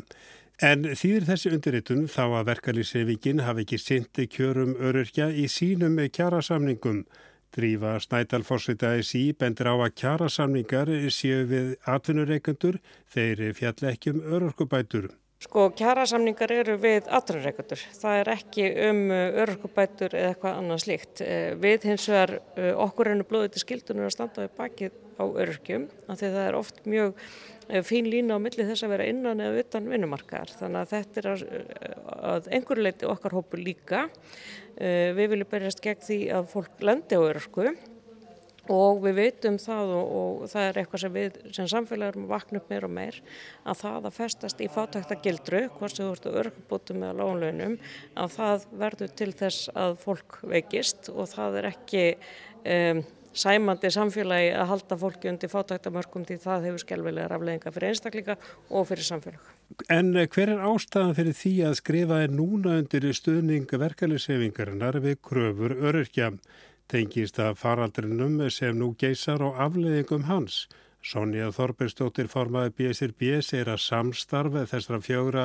En 0.60 0.82
þýðir 0.84 1.24
þessi 1.24 1.50
undirritun 1.56 2.02
þá 2.12 2.24
að 2.42 2.48
verkalýsefingin 2.50 3.46
hafi 3.46 3.64
ekki 3.64 3.78
sinti 3.80 4.26
kjörum 4.28 4.74
öryrkja 4.76 5.30
í 5.32 5.46
sínum 5.48 5.96
kjærasamningum. 6.12 7.06
Drífa 7.56 7.94
Snædalforsvitaði 8.04 9.06
sí 9.08 9.22
bendur 9.40 9.72
á 9.72 9.76
að 9.80 9.96
kjærasamningar 10.02 10.92
séu 11.16 11.48
við 11.48 11.72
atvinnureikendur 11.88 12.82
þeir 13.08 13.46
fjall 13.56 13.88
ekki 13.94 14.12
um 14.18 14.20
öryrkubætur. 14.28 15.08
Sko 15.40 15.70
kjærasamningar 15.72 16.52
eru 16.52 16.74
við 16.84 17.06
atvinnureikendur. 17.16 17.80
Það 17.96 18.18
er 18.20 18.30
ekki 18.34 18.66
um 18.90 18.98
öryrkubætur 19.16 20.12
eða 20.12 20.34
eitthvað 20.34 20.58
annað 20.60 20.82
slíkt. 20.84 21.22
Við 21.64 21.86
hins 21.88 22.08
vegar 22.12 22.34
okkur 22.84 23.14
ennum 23.14 23.30
blóðið 23.30 23.54
til 23.54 23.62
skildunum 23.64 24.10
að 24.10 24.18
standa 24.18 24.44
við 24.44 24.58
bakið 24.58 24.98
á 25.16 25.24
öryrkjum. 25.24 25.86
Þannig 26.10 26.26
að 26.28 26.36
það 26.36 26.48
er 26.50 26.58
oft 26.60 26.82
mjög 26.92 27.24
fín 27.88 28.10
lína 28.12 28.36
á 28.36 28.44
milli 28.44 28.66
þess 28.68 28.84
að 28.84 28.94
vera 28.96 29.08
innan 29.14 29.44
eða 29.46 29.64
utan 29.64 29.88
vinnumarkaðar. 29.94 30.52
Þannig 30.60 30.82
að 30.82 30.92
þetta 30.96 31.22
er 31.22 31.30
að, 31.32 31.46
að 32.34 32.52
einhverju 32.58 32.86
leiti 32.90 33.08
okkar 33.08 33.38
hópu 33.40 33.62
líka. 33.62 34.02
Eh, 34.76 35.16
við 35.16 35.38
viljum 35.38 35.52
berjast 35.52 35.80
gegn 35.86 36.04
því 36.04 36.20
að 36.36 36.52
fólk 36.52 36.84
lendi 36.84 37.16
á 37.16 37.22
örösku 37.24 37.70
og 38.70 39.02
við 39.04 39.18
veitum 39.18 39.60
það 39.62 39.94
og, 39.98 40.16
og 40.20 40.50
það 40.52 40.68
er 40.68 40.80
eitthvað 40.82 41.04
sem 41.04 41.16
við 41.16 41.38
sem 41.58 41.70
samfélag 41.72 42.14
erum 42.14 42.28
að 42.28 42.34
vakna 42.36 42.62
upp 42.62 42.72
meir 42.72 42.88
og 42.88 42.94
meir 42.96 43.20
að 43.66 43.80
það 43.84 44.10
að 44.10 44.18
festast 44.20 44.64
í 44.64 44.72
fátæktagildru, 44.74 45.62
hvort 45.78 45.96
sem 45.96 46.06
þú 46.08 46.16
ert 46.16 46.28
á 46.30 46.40
örkubótum 46.44 47.06
eða 47.06 47.20
lónlaunum, 47.20 47.78
að 48.16 48.36
það 48.38 48.68
verður 48.86 49.16
til 49.22 49.32
þess 49.44 49.72
að 49.76 49.96
fólk 50.04 50.42
veikist 50.54 51.10
og 51.14 51.32
það 51.34 51.62
er 51.62 51.72
ekki 51.74 52.04
um, 52.16 53.02
sæmandi 53.40 53.92
samfélagi 53.94 54.54
að 54.58 54.70
halda 54.72 54.98
fólki 55.00 55.30
undir 55.30 55.52
fátæktamörkum 55.52 56.26
því 56.28 56.38
það 56.44 56.66
hefur 56.68 56.84
skjálfilega 56.84 57.30
rafleðinga 57.32 57.74
fyrir 57.76 57.94
einstaklinga 57.94 58.36
og 58.70 58.88
fyrir 58.90 59.06
samfélag. 59.06 59.52
En 59.94 60.16
eh, 60.18 60.28
hver 60.28 60.56
er 60.56 60.64
ástæðan 60.66 61.16
fyrir 61.18 61.38
því 61.38 61.54
að 61.70 61.78
skrifa 61.80 62.24
er 62.24 62.34
núna 62.34 62.80
undir 62.82 63.06
stuðning 63.14 63.70
verkefliðsefingarinnar 63.70 65.00
við 65.04 65.22
kröfur 65.30 65.78
öryrkja? 65.78 66.34
Tengist 66.90 67.38
að 67.38 67.58
faraldrinum 67.62 68.40
sem 68.50 68.74
nú 68.74 68.96
geysar 68.98 69.44
og 69.46 69.60
afleðingum 69.62 70.24
hans. 70.26 70.64
Sonja 71.06 71.52
Þorberstóttir 71.54 72.28
formaði 72.28 72.74
BSRB 72.80 73.44
segir 73.46 73.70
að 73.70 73.84
samstarfið 73.84 74.66
þessara 74.72 75.00
fjögra 75.06 75.44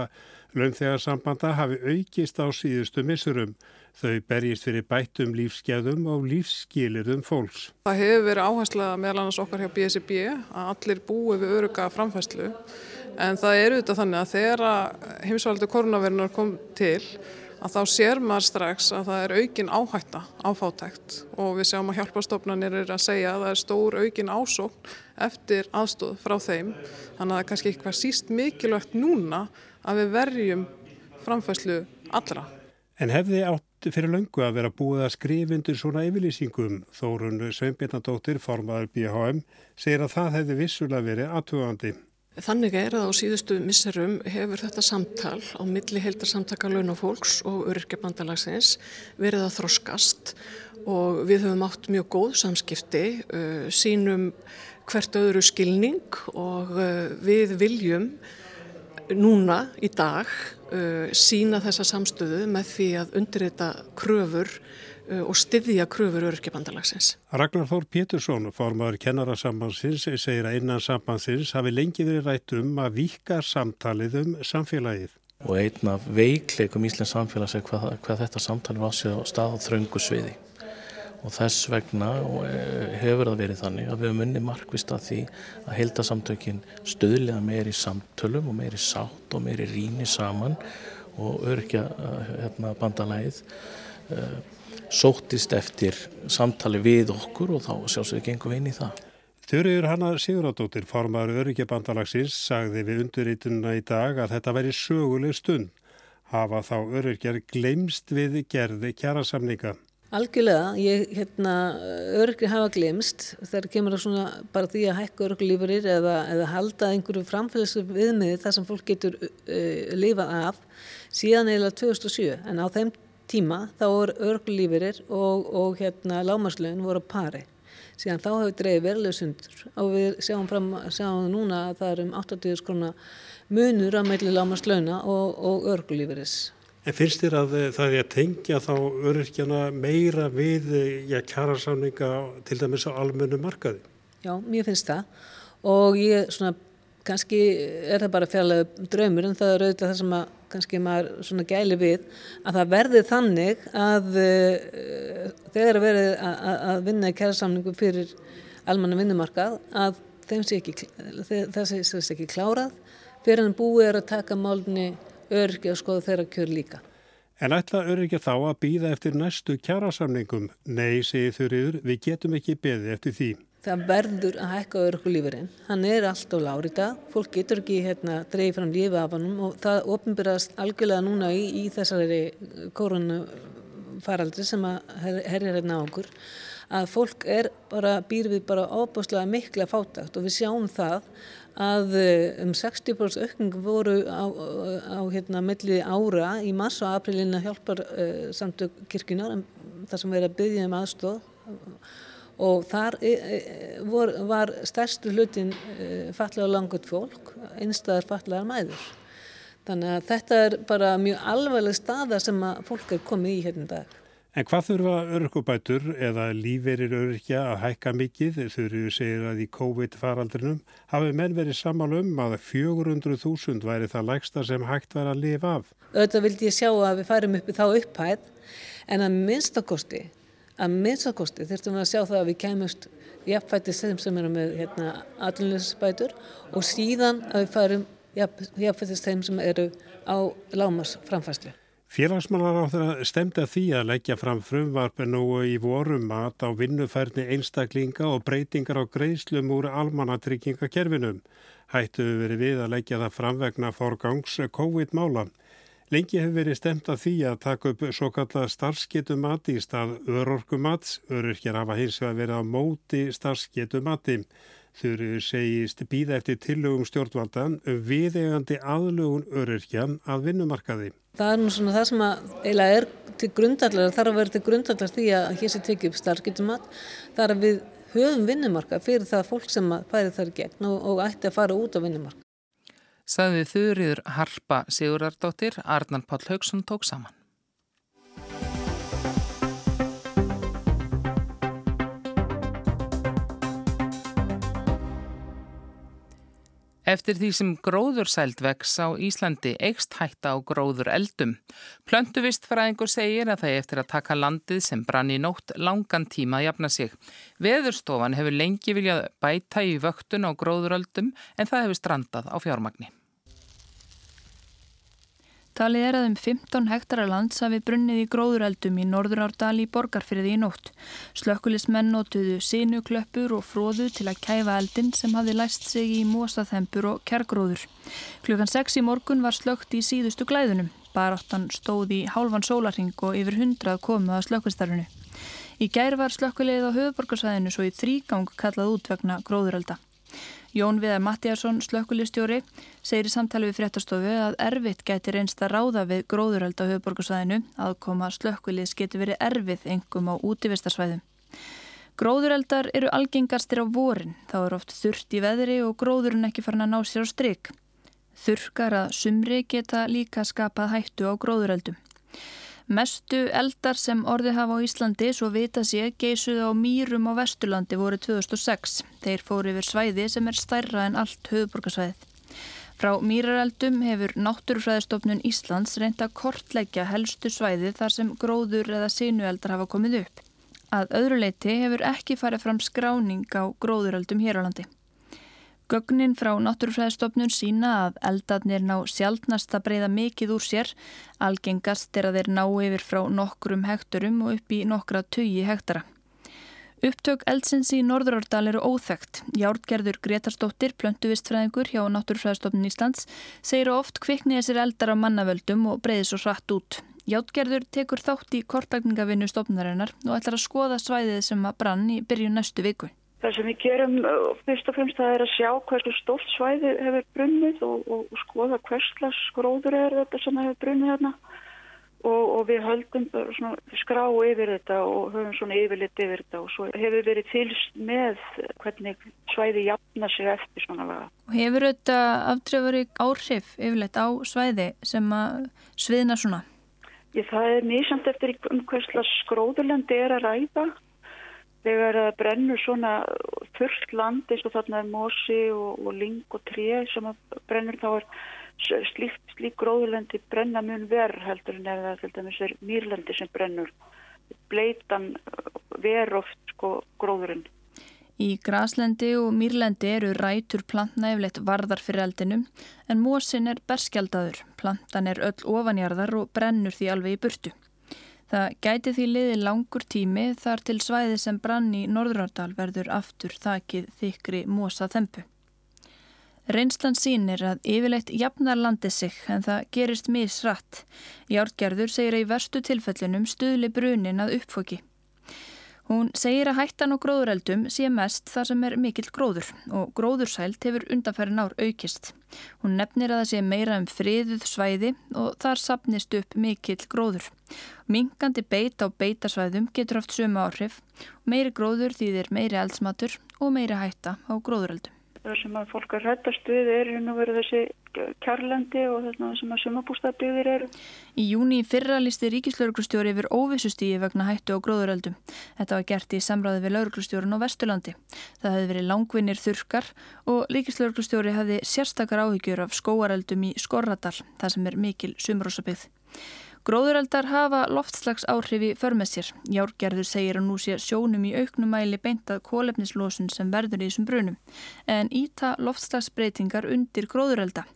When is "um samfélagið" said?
74.22-75.12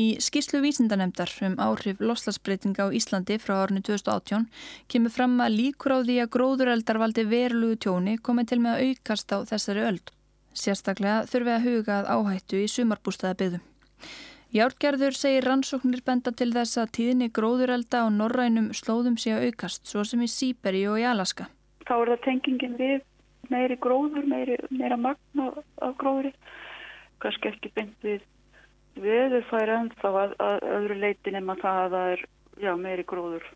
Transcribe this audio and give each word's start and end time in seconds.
Í 0.00 0.16
skýrslu 0.24 0.62
vísindanemdar 0.64 1.28
um 1.44 1.58
áhrif 1.60 2.00
loftslagsbreytinga 2.00 2.88
á 2.88 2.96
Íslandi 2.96 3.36
frá 3.36 3.58
árinu 3.66 3.84
2018 3.84 4.48
kemur 4.88 5.12
fram 5.12 5.36
að 5.44 5.58
líkur 5.58 5.92
á 5.92 5.98
því 6.00 6.16
að 6.24 6.32
gróðureldar 6.38 7.04
valdi 7.04 7.28
verlugu 7.28 7.76
tjóni 7.84 8.16
komið 8.16 8.48
til 8.48 8.62
með 8.64 8.72
að 8.78 8.86
aukast 8.88 9.36
á 9.36 9.38
þessari 9.52 9.84
öld. 9.92 10.16
Sérstaklega 10.56 11.28
þurfi 11.28 11.52
að 11.52 11.68
huga 11.68 12.00
að 12.00 12.12
áhættu 12.16 12.64
í 12.64 12.72
sumarbústaðabiðum. 12.80 13.68
Járgerður 14.52 15.14
segir 15.16 15.46
rannsóknir 15.48 16.02
benda 16.04 16.28
til 16.36 16.50
þess 16.52 16.76
að 16.76 16.90
tíðinni 16.98 17.28
gróðurelda 17.32 18.02
á 18.04 18.06
norrænum 18.12 18.66
slóðum 18.76 19.14
sé 19.16 19.32
að 19.32 19.46
aukast, 19.48 19.86
svo 19.88 20.02
sem 20.04 20.20
í 20.20 20.28
Sýberi 20.28 20.82
og 20.92 20.98
í 21.00 21.06
Alaska. 21.08 21.46
Þá 21.88 21.94
er 21.96 22.10
það 22.12 22.20
tengingin 22.26 22.74
við 22.76 22.98
meiri 23.48 23.78
gróður, 23.80 24.26
meiri, 24.28 24.58
meira 24.68 24.98
magna 25.00 25.48
af 25.80 25.96
gróðuri. 26.02 26.34
Kanski 27.24 27.48
ekki 27.48 27.72
beint 27.78 28.04
við 28.04 28.20
veðurfæri 29.00 29.78
en 29.78 29.90
þá 30.02 30.08
að, 30.10 30.36
að 30.44 30.68
öðru 30.76 30.98
leitin 31.00 31.40
en 31.40 31.48
maður 31.48 31.64
það 31.64 31.80
að 31.86 31.96
það 31.96 32.12
er 32.12 32.24
já, 32.66 32.72
meiri 32.84 33.08
gróður. 33.08 33.48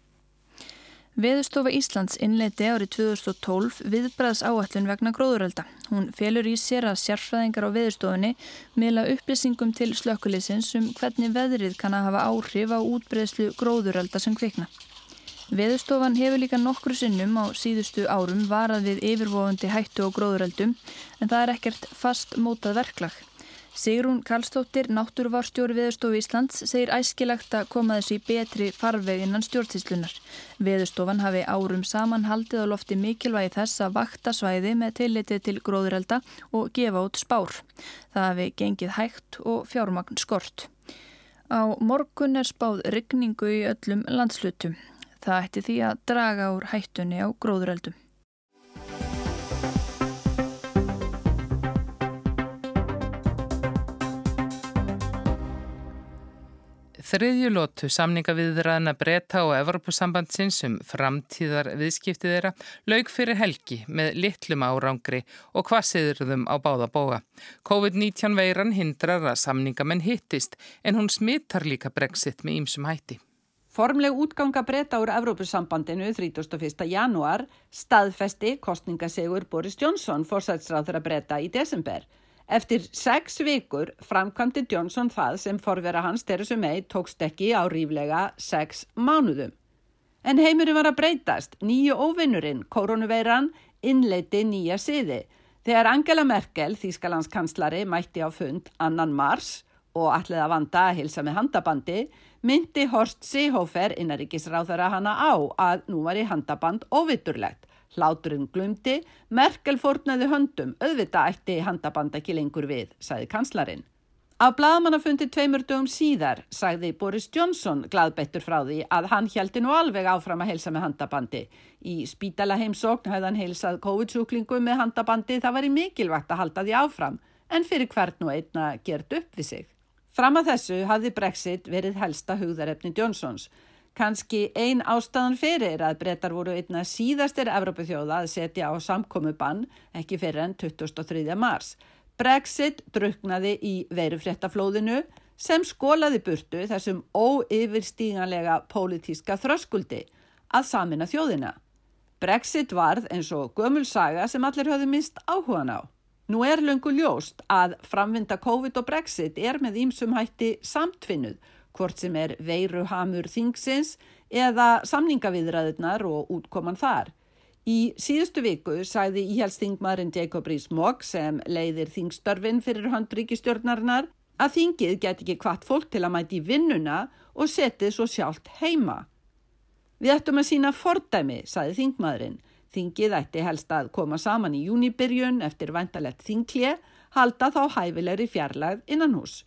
Veðustofa 1.16 1.70
Íslands 1.72 2.18
innleiti 2.20 2.66
árið 2.68 2.90
2012 2.98 3.78
viðbræðs 3.88 4.42
áætlun 4.44 4.88
vegna 4.90 5.14
gróðurölda. 5.16 5.62
Hún 5.88 6.10
felur 6.12 6.44
í 6.44 6.52
sér 6.60 6.84
að 6.90 6.98
sérfræðingar 7.00 7.64
á 7.64 7.70
veðustofunni 7.72 8.34
miðla 8.76 9.06
upplýsingum 9.14 9.72
til 9.78 9.94
slökkulisins 9.96 10.74
um 10.76 10.90
hvernig 10.98 11.32
veðrið 11.32 11.78
kann 11.80 11.96
að 11.96 12.10
hafa 12.10 12.26
áhrif 12.28 12.74
á 12.76 12.80
útbreyðslu 12.84 13.46
gróðurölda 13.56 14.20
sem 14.20 14.36
kvikna. 14.36 14.68
Veðustofan 15.56 16.18
hefur 16.20 16.42
líka 16.42 16.60
nokkru 16.60 16.92
sinnum 16.98 17.32
á 17.40 17.48
síðustu 17.56 18.04
árum 18.12 18.44
varað 18.50 18.90
við 18.90 19.00
yfirvofandi 19.14 19.72
hættu 19.72 20.04
og 20.10 20.18
gróðuröldum 20.18 20.76
en 20.76 21.32
það 21.32 21.46
er 21.46 21.54
ekkert 21.54 21.88
fast 21.96 22.36
mótað 22.36 22.82
verklag. 22.82 23.16
Sigrún 23.76 24.22
Karlstóttir, 24.24 24.86
náttúruvarstjóri 24.88 25.74
Veðurstofu 25.76 26.16
Íslands, 26.16 26.62
segir 26.64 26.88
æskilagt 26.96 27.52
að 27.52 27.66
koma 27.74 27.98
þessi 27.98 28.16
betri 28.24 28.68
farveg 28.72 29.26
innan 29.26 29.44
stjórnsýslunar. 29.44 30.14
Veðurstofan 30.64 31.20
hafi 31.20 31.42
árum 31.44 31.82
saman 31.84 32.24
haldið 32.24 32.64
á 32.64 32.70
lofti 32.72 32.96
mikilvægi 32.96 33.52
þess 33.58 33.82
að 33.84 33.98
vakta 33.98 34.32
svæði 34.32 34.72
með 34.80 34.94
tillitið 35.02 35.42
til 35.44 35.56
gróðurelda 35.68 36.22
og 36.56 36.72
gefa 36.72 37.04
út 37.04 37.20
spár. 37.20 37.52
Það 38.16 38.26
hafi 38.30 38.48
gengið 38.62 38.96
hægt 38.96 39.40
og 39.44 39.68
fjármagn 39.68 40.24
skort. 40.24 40.70
Á 41.52 41.76
morgun 41.76 42.40
er 42.40 42.48
spáð 42.48 42.80
rigningu 42.96 43.52
í 43.58 43.60
öllum 43.68 44.08
landslutum. 44.08 44.80
Það 45.20 45.44
ætti 45.44 45.66
því 45.68 45.78
að 45.90 46.02
draga 46.08 46.50
úr 46.56 46.70
hættunni 46.72 47.20
á 47.20 47.28
gróðureldum. 47.36 48.05
Þriðjulótu 57.06 57.86
samningaviðræðina 57.92 58.96
breyta 58.98 59.44
og 59.46 59.52
Evropasambandsins 59.54 60.56
um 60.66 60.72
framtíðar 60.82 61.68
viðskiptið 61.78 62.32
þeirra 62.32 62.50
laug 62.90 63.12
fyrir 63.14 63.38
helgi 63.38 63.78
með 63.86 64.16
litlum 64.24 64.64
árangri 64.66 65.20
og 65.52 65.68
hvað 65.68 65.86
siður 65.86 66.22
þeim 66.32 66.48
á 66.50 66.58
báða 66.64 66.88
bóga. 66.90 67.20
COVID-19 67.70 68.34
veiran 68.40 68.74
hindrar 68.74 69.22
að 69.22 69.38
samningamenn 69.44 70.02
hittist 70.02 70.58
en 70.82 70.98
hún 70.98 71.12
smittar 71.12 71.68
líka 71.68 71.94
brexit 71.94 72.42
með 72.42 72.64
ýmsum 72.64 72.90
hætti. 72.90 73.20
Formleg 73.70 74.18
útganga 74.26 74.66
breyta 74.66 74.98
úr 74.98 75.14
Evrópusambandinu 75.14 76.10
31. 76.10 76.88
januar 76.90 77.46
staðfesti 77.70 78.56
kostningasegur 78.58 79.46
Boris 79.46 79.78
Johnson 79.78 80.26
fórsætsráður 80.26 80.98
að 80.98 81.06
breyta 81.06 81.38
í 81.38 81.52
desember. 81.54 82.02
Eftir 82.46 82.84
sex 82.94 83.40
vikur 83.42 83.90
framkvæmdi 84.06 84.68
Johnson 84.70 85.08
það 85.10 85.38
sem 85.42 85.56
forvera 85.58 86.04
hans 86.04 86.22
Theresa 86.22 86.54
May 86.56 86.84
tókst 86.86 87.22
ekki 87.26 87.50
á 87.50 87.66
ríflega 87.66 88.28
sex 88.38 88.84
mánuðum. 88.94 89.50
En 90.22 90.38
heimurinn 90.38 90.78
var 90.78 90.86
að 90.86 90.98
breytast. 91.00 91.56
Nýju 91.58 91.96
óvinnurinn, 91.98 92.62
koronaveiran, 92.70 93.50
innleiti 93.82 94.44
nýja 94.46 94.78
siði. 94.78 95.24
Þegar 95.66 95.90
Angela 95.90 96.22
Merkel, 96.22 96.78
Þýskalandskanslari, 96.78 97.82
mætti 97.82 98.22
á 98.22 98.30
fund 98.30 98.70
annan 98.78 99.14
mars 99.14 99.64
og 99.98 100.12
ætlið 100.14 100.44
að 100.44 100.52
vanda 100.52 100.82
að 100.86 100.98
hilsa 101.00 101.24
með 101.26 101.38
handabandi, 101.40 102.00
myndi 102.46 102.86
Horst 102.92 103.26
Seehofer 103.26 103.96
innaríkisráðara 103.98 104.92
hana 104.92 105.16
á 105.18 105.34
að 105.58 105.86
nú 105.90 106.04
var 106.06 106.18
í 106.20 106.26
handaband 106.30 106.86
óvitturlegt. 106.94 107.66
Hláturinn 107.94 108.48
glumdi, 108.52 109.00
Merkel 109.30 109.78
fórnaði 109.78 110.26
höndum, 110.32 110.74
auðvita 110.82 111.28
ætti 111.30 111.60
handaband 111.62 112.16
ekki 112.18 112.34
lengur 112.34 112.66
við, 112.66 112.96
sagði 112.98 113.28
kanslarinn. 113.30 113.84
Á 114.36 114.52
bladamannafundi 114.52 115.30
tveimur 115.32 115.62
dögum 115.64 115.86
síðar 115.88 116.42
sagði 116.52 116.90
Boris 117.00 117.30
Johnson 117.32 117.86
gladbettur 117.88 118.42
frá 118.44 118.58
því 118.66 118.82
að 118.92 119.06
hann 119.08 119.30
hjælti 119.32 119.62
nú 119.64 119.70
alveg 119.72 120.04
áfram 120.12 120.42
að 120.44 120.50
helsa 120.50 120.72
með 120.74 120.84
handabandi. 120.84 121.40
Í 121.80 121.94
spítala 122.10 122.58
heimsókn 122.60 123.08
hefði 123.14 123.30
hann 123.30 123.38
heilsað 123.40 123.78
COVID-sjúklingu 123.86 124.58
með 124.60 124.82
handabandi 124.82 125.38
það 125.40 125.56
var 125.56 125.68
í 125.68 125.70
mikilvægt 125.78 126.34
að 126.34 126.42
halda 126.42 126.66
því 126.66 126.76
áfram 126.82 127.16
en 127.48 127.64
fyrir 127.64 127.88
hvert 127.94 128.20
nú 128.20 128.28
einna 128.28 128.66
gert 128.84 129.16
upp 129.16 129.40
við 129.40 129.48
sig. 129.48 129.64
Fram 130.12 130.36
að 130.36 130.52
þessu 130.52 130.82
hafði 130.90 131.14
Brexit 131.16 131.72
verið 131.72 131.96
helsta 132.02 132.36
hugðarefni 132.36 132.92
Johnsons. 132.92 133.48
Kanski 133.96 134.50
ein 134.52 134.82
ástæðan 134.84 135.38
fyrir 135.40 135.80
að 135.80 135.94
brettar 136.02 136.34
voru 136.36 136.52
einna 136.52 136.82
síðastir 136.84 137.48
Evrópuþjóða 137.48 138.18
að 138.20 138.26
setja 138.28 138.68
á 138.68 138.76
samkomu 138.76 139.32
bann 139.32 139.62
ekki 139.96 140.18
fyrir 140.20 140.42
enn 140.42 140.56
23. 140.60 141.22
mars. 141.32 141.78
Brexit 142.20 142.82
druknaði 142.92 143.54
í 143.64 143.74
veirufréttaflóðinu 143.96 144.98
sem 145.40 145.64
skólaði 145.64 146.20
burtu 146.28 146.66
þessum 146.68 147.00
óyfirstíganlega 147.16 148.58
pólitíska 148.68 149.38
þröskuldi 149.40 150.02
að 150.52 150.68
samina 150.68 151.08
þjóðina. 151.08 151.56
Brexit 152.20 152.76
varð 152.76 153.08
eins 153.12 153.32
og 153.32 153.56
gömulsaga 153.56 154.28
sem 154.28 154.44
allir 154.44 154.74
höfðu 154.74 154.92
mist 154.92 155.24
áhugan 155.24 155.72
á. 155.72 155.80
Nú 156.28 156.44
er 156.44 156.60
löngu 156.60 156.92
ljóst 156.92 157.40
að 157.48 157.78
framvinda 157.86 158.36
COVID 158.36 158.76
og 158.76 158.88
Brexit 158.92 159.38
er 159.40 159.56
með 159.62 159.86
ímsum 159.86 160.16
hætti 160.16 160.58
samtfinnuð 160.60 161.40
hvort 161.76 162.00
sem 162.00 162.16
er 162.16 162.34
veiruhamur 162.42 163.28
þingsins 163.30 163.96
eða 164.30 164.82
samningaviðræðunar 164.88 166.04
og 166.08 166.32
útkoman 166.32 166.78
þar. 166.80 167.12
Í 167.66 167.96
síðustu 167.98 168.44
viku 168.44 168.78
sagði 168.86 169.24
íhjálpsþingmaðurinn 169.32 170.12
Jacob 170.14 170.46
Rees-Mogg 170.46 171.02
sem 171.02 171.40
leiðir 171.50 171.90
þingstörfin 171.90 172.60
fyrir 172.62 172.92
höndríkistjórnarinnar 172.92 174.06
að 174.38 174.52
þingið 174.54 174.98
get 175.02 175.22
ekki 175.24 175.38
hvart 175.42 175.64
fólk 175.66 175.88
til 175.90 176.04
að 176.06 176.14
mæti 176.14 176.40
vinnuna 176.46 177.06
og 177.34 177.50
setið 177.50 177.94
svo 177.96 178.06
sjálft 178.10 178.50
heima. 178.60 179.06
Við 179.98 180.12
ættum 180.12 180.38
að 180.38 180.48
sína 180.50 180.72
fordæmi, 180.76 181.40
sagði 181.48 181.78
þingmaðurinn. 181.80 182.38
Þingið 182.76 183.16
ætti 183.16 183.42
helst 183.42 183.70
að 183.72 183.90
koma 183.96 184.18
saman 184.20 184.54
í 184.54 184.66
júnibyrjun 184.66 185.40
eftir 185.46 185.72
vantalett 185.72 186.20
þinglið, 186.22 186.78
halda 187.16 187.48
þá 187.54 187.62
hæfilegri 187.78 188.26
fjarlæð 188.28 188.82
innan 188.92 189.16
hús. 189.16 189.40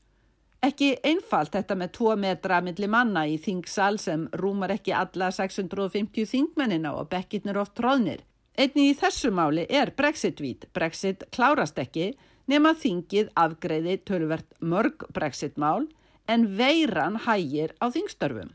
Ekki 0.59 0.97
einfalt 1.07 1.53
þetta 1.55 1.75
með 1.79 1.91
2 1.95 2.15
metra 2.19 2.57
milli 2.59 2.87
manna 2.91 3.23
í 3.31 3.37
þingsal 3.39 3.95
sem 4.01 4.25
rúmar 4.41 4.73
ekki 4.75 4.91
alla 4.91 5.29
650 5.31 6.27
þingmennina 6.27 6.91
og 6.99 7.07
bekkitnir 7.13 7.59
oft 7.61 7.77
tróðnir. 7.79 8.25
Einni 8.59 8.89
í 8.89 8.95
þessu 8.99 9.31
máli 9.31 9.63
er 9.71 9.93
Brexit-vít. 9.95 10.67
Brexit 10.75 11.23
klárast 11.31 11.79
ekki 11.79 12.11
nema 12.51 12.73
þingið 12.75 13.29
afgreiði 13.39 13.95
tölvert 14.03 14.57
mörg 14.59 15.05
Brexit-mál 15.15 15.87
en 16.27 16.43
veiran 16.59 17.21
hægir 17.23 17.71
á 17.79 17.87
þingstörfum. 17.93 18.51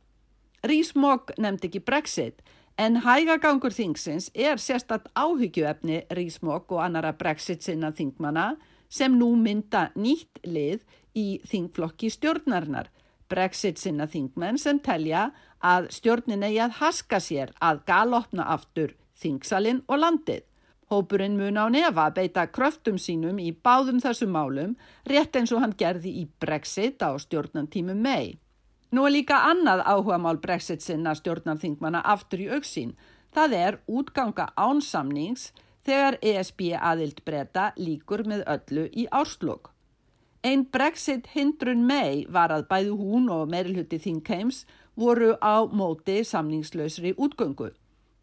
Rís-Mogg 0.65 1.33
nefndi 1.41 1.71
ekki 1.71 1.81
Brexit 1.89 2.45
en 2.77 3.01
hægagangur 3.05 3.73
þingsins 3.73 4.29
er 4.35 4.61
sérstatt 4.61 5.09
áhyggjuefni 5.17 6.03
Rís-Mogg 6.13 6.69
og 6.75 6.85
annara 6.85 7.15
Brexit 7.17 7.65
sinna 7.65 7.95
þingmana 7.97 8.55
sem 8.95 9.17
nú 9.19 9.33
mynda 9.39 9.89
nýtt 9.99 10.45
lið 10.47 10.85
í 11.19 11.27
þingflokki 11.51 12.13
stjórnarinnar. 12.15 12.91
Brexit 13.31 13.81
sinna 13.81 14.07
þingmenn 14.07 14.61
sem 14.61 14.79
telja 14.85 15.31
að 15.65 15.89
stjórnin 15.97 16.45
eigi 16.45 16.61
að 16.63 16.77
haska 16.81 17.19
sér 17.23 17.55
að 17.59 17.81
galopna 17.89 18.47
aftur 18.55 18.93
þingsalinn 19.19 19.83
og 19.89 20.03
landið. 20.03 20.45
Hópurinn 20.93 21.39
mun 21.41 21.57
á 21.59 21.67
nefa 21.73 22.11
beita 22.15 22.45
kröftum 22.53 22.99
sínum 23.01 23.41
í 23.41 23.49
báðum 23.65 24.03
þessum 24.05 24.35
málum 24.37 24.75
rétt 25.09 25.37
eins 25.41 25.53
og 25.55 25.65
hann 25.65 25.75
gerði 25.81 26.13
í 26.21 26.25
Brexit 26.41 27.03
á 27.03 27.17
stjórnantímu 27.17 27.97
mei. 27.97 28.37
Nú 28.95 29.07
er 29.09 29.17
líka 29.17 29.41
annað 29.49 29.83
áhuga 29.89 30.21
mál 30.21 30.39
Brexit 30.39 30.85
sinna 30.85 31.17
stjórnanþingmana 31.19 32.05
aftur 32.05 32.45
í 32.45 32.51
auksín. 32.53 32.93
Það 33.35 33.57
er 33.59 33.79
útganga 33.91 34.53
ánsamnings 34.55 35.49
þegar 35.85 36.19
ESB 36.23 36.73
aðild 36.81 37.23
breyta 37.25 37.71
líkur 37.77 38.25
með 38.29 38.45
öllu 38.57 38.89
í 38.93 39.07
árslokk. 39.11 39.71
Einn 40.45 40.67
Brexit 40.69 41.31
hindrun 41.33 41.87
mei 41.89 42.27
var 42.29 42.53
að 42.53 42.67
bæðu 42.69 42.97
hún 43.01 43.31
og 43.33 43.47
merilhutti 43.53 43.97
Þingheims 43.97 44.65
voru 44.97 45.33
á 45.41 45.65
móti 45.65 46.19
samningslausri 46.25 47.15
útgöngu. 47.17 47.71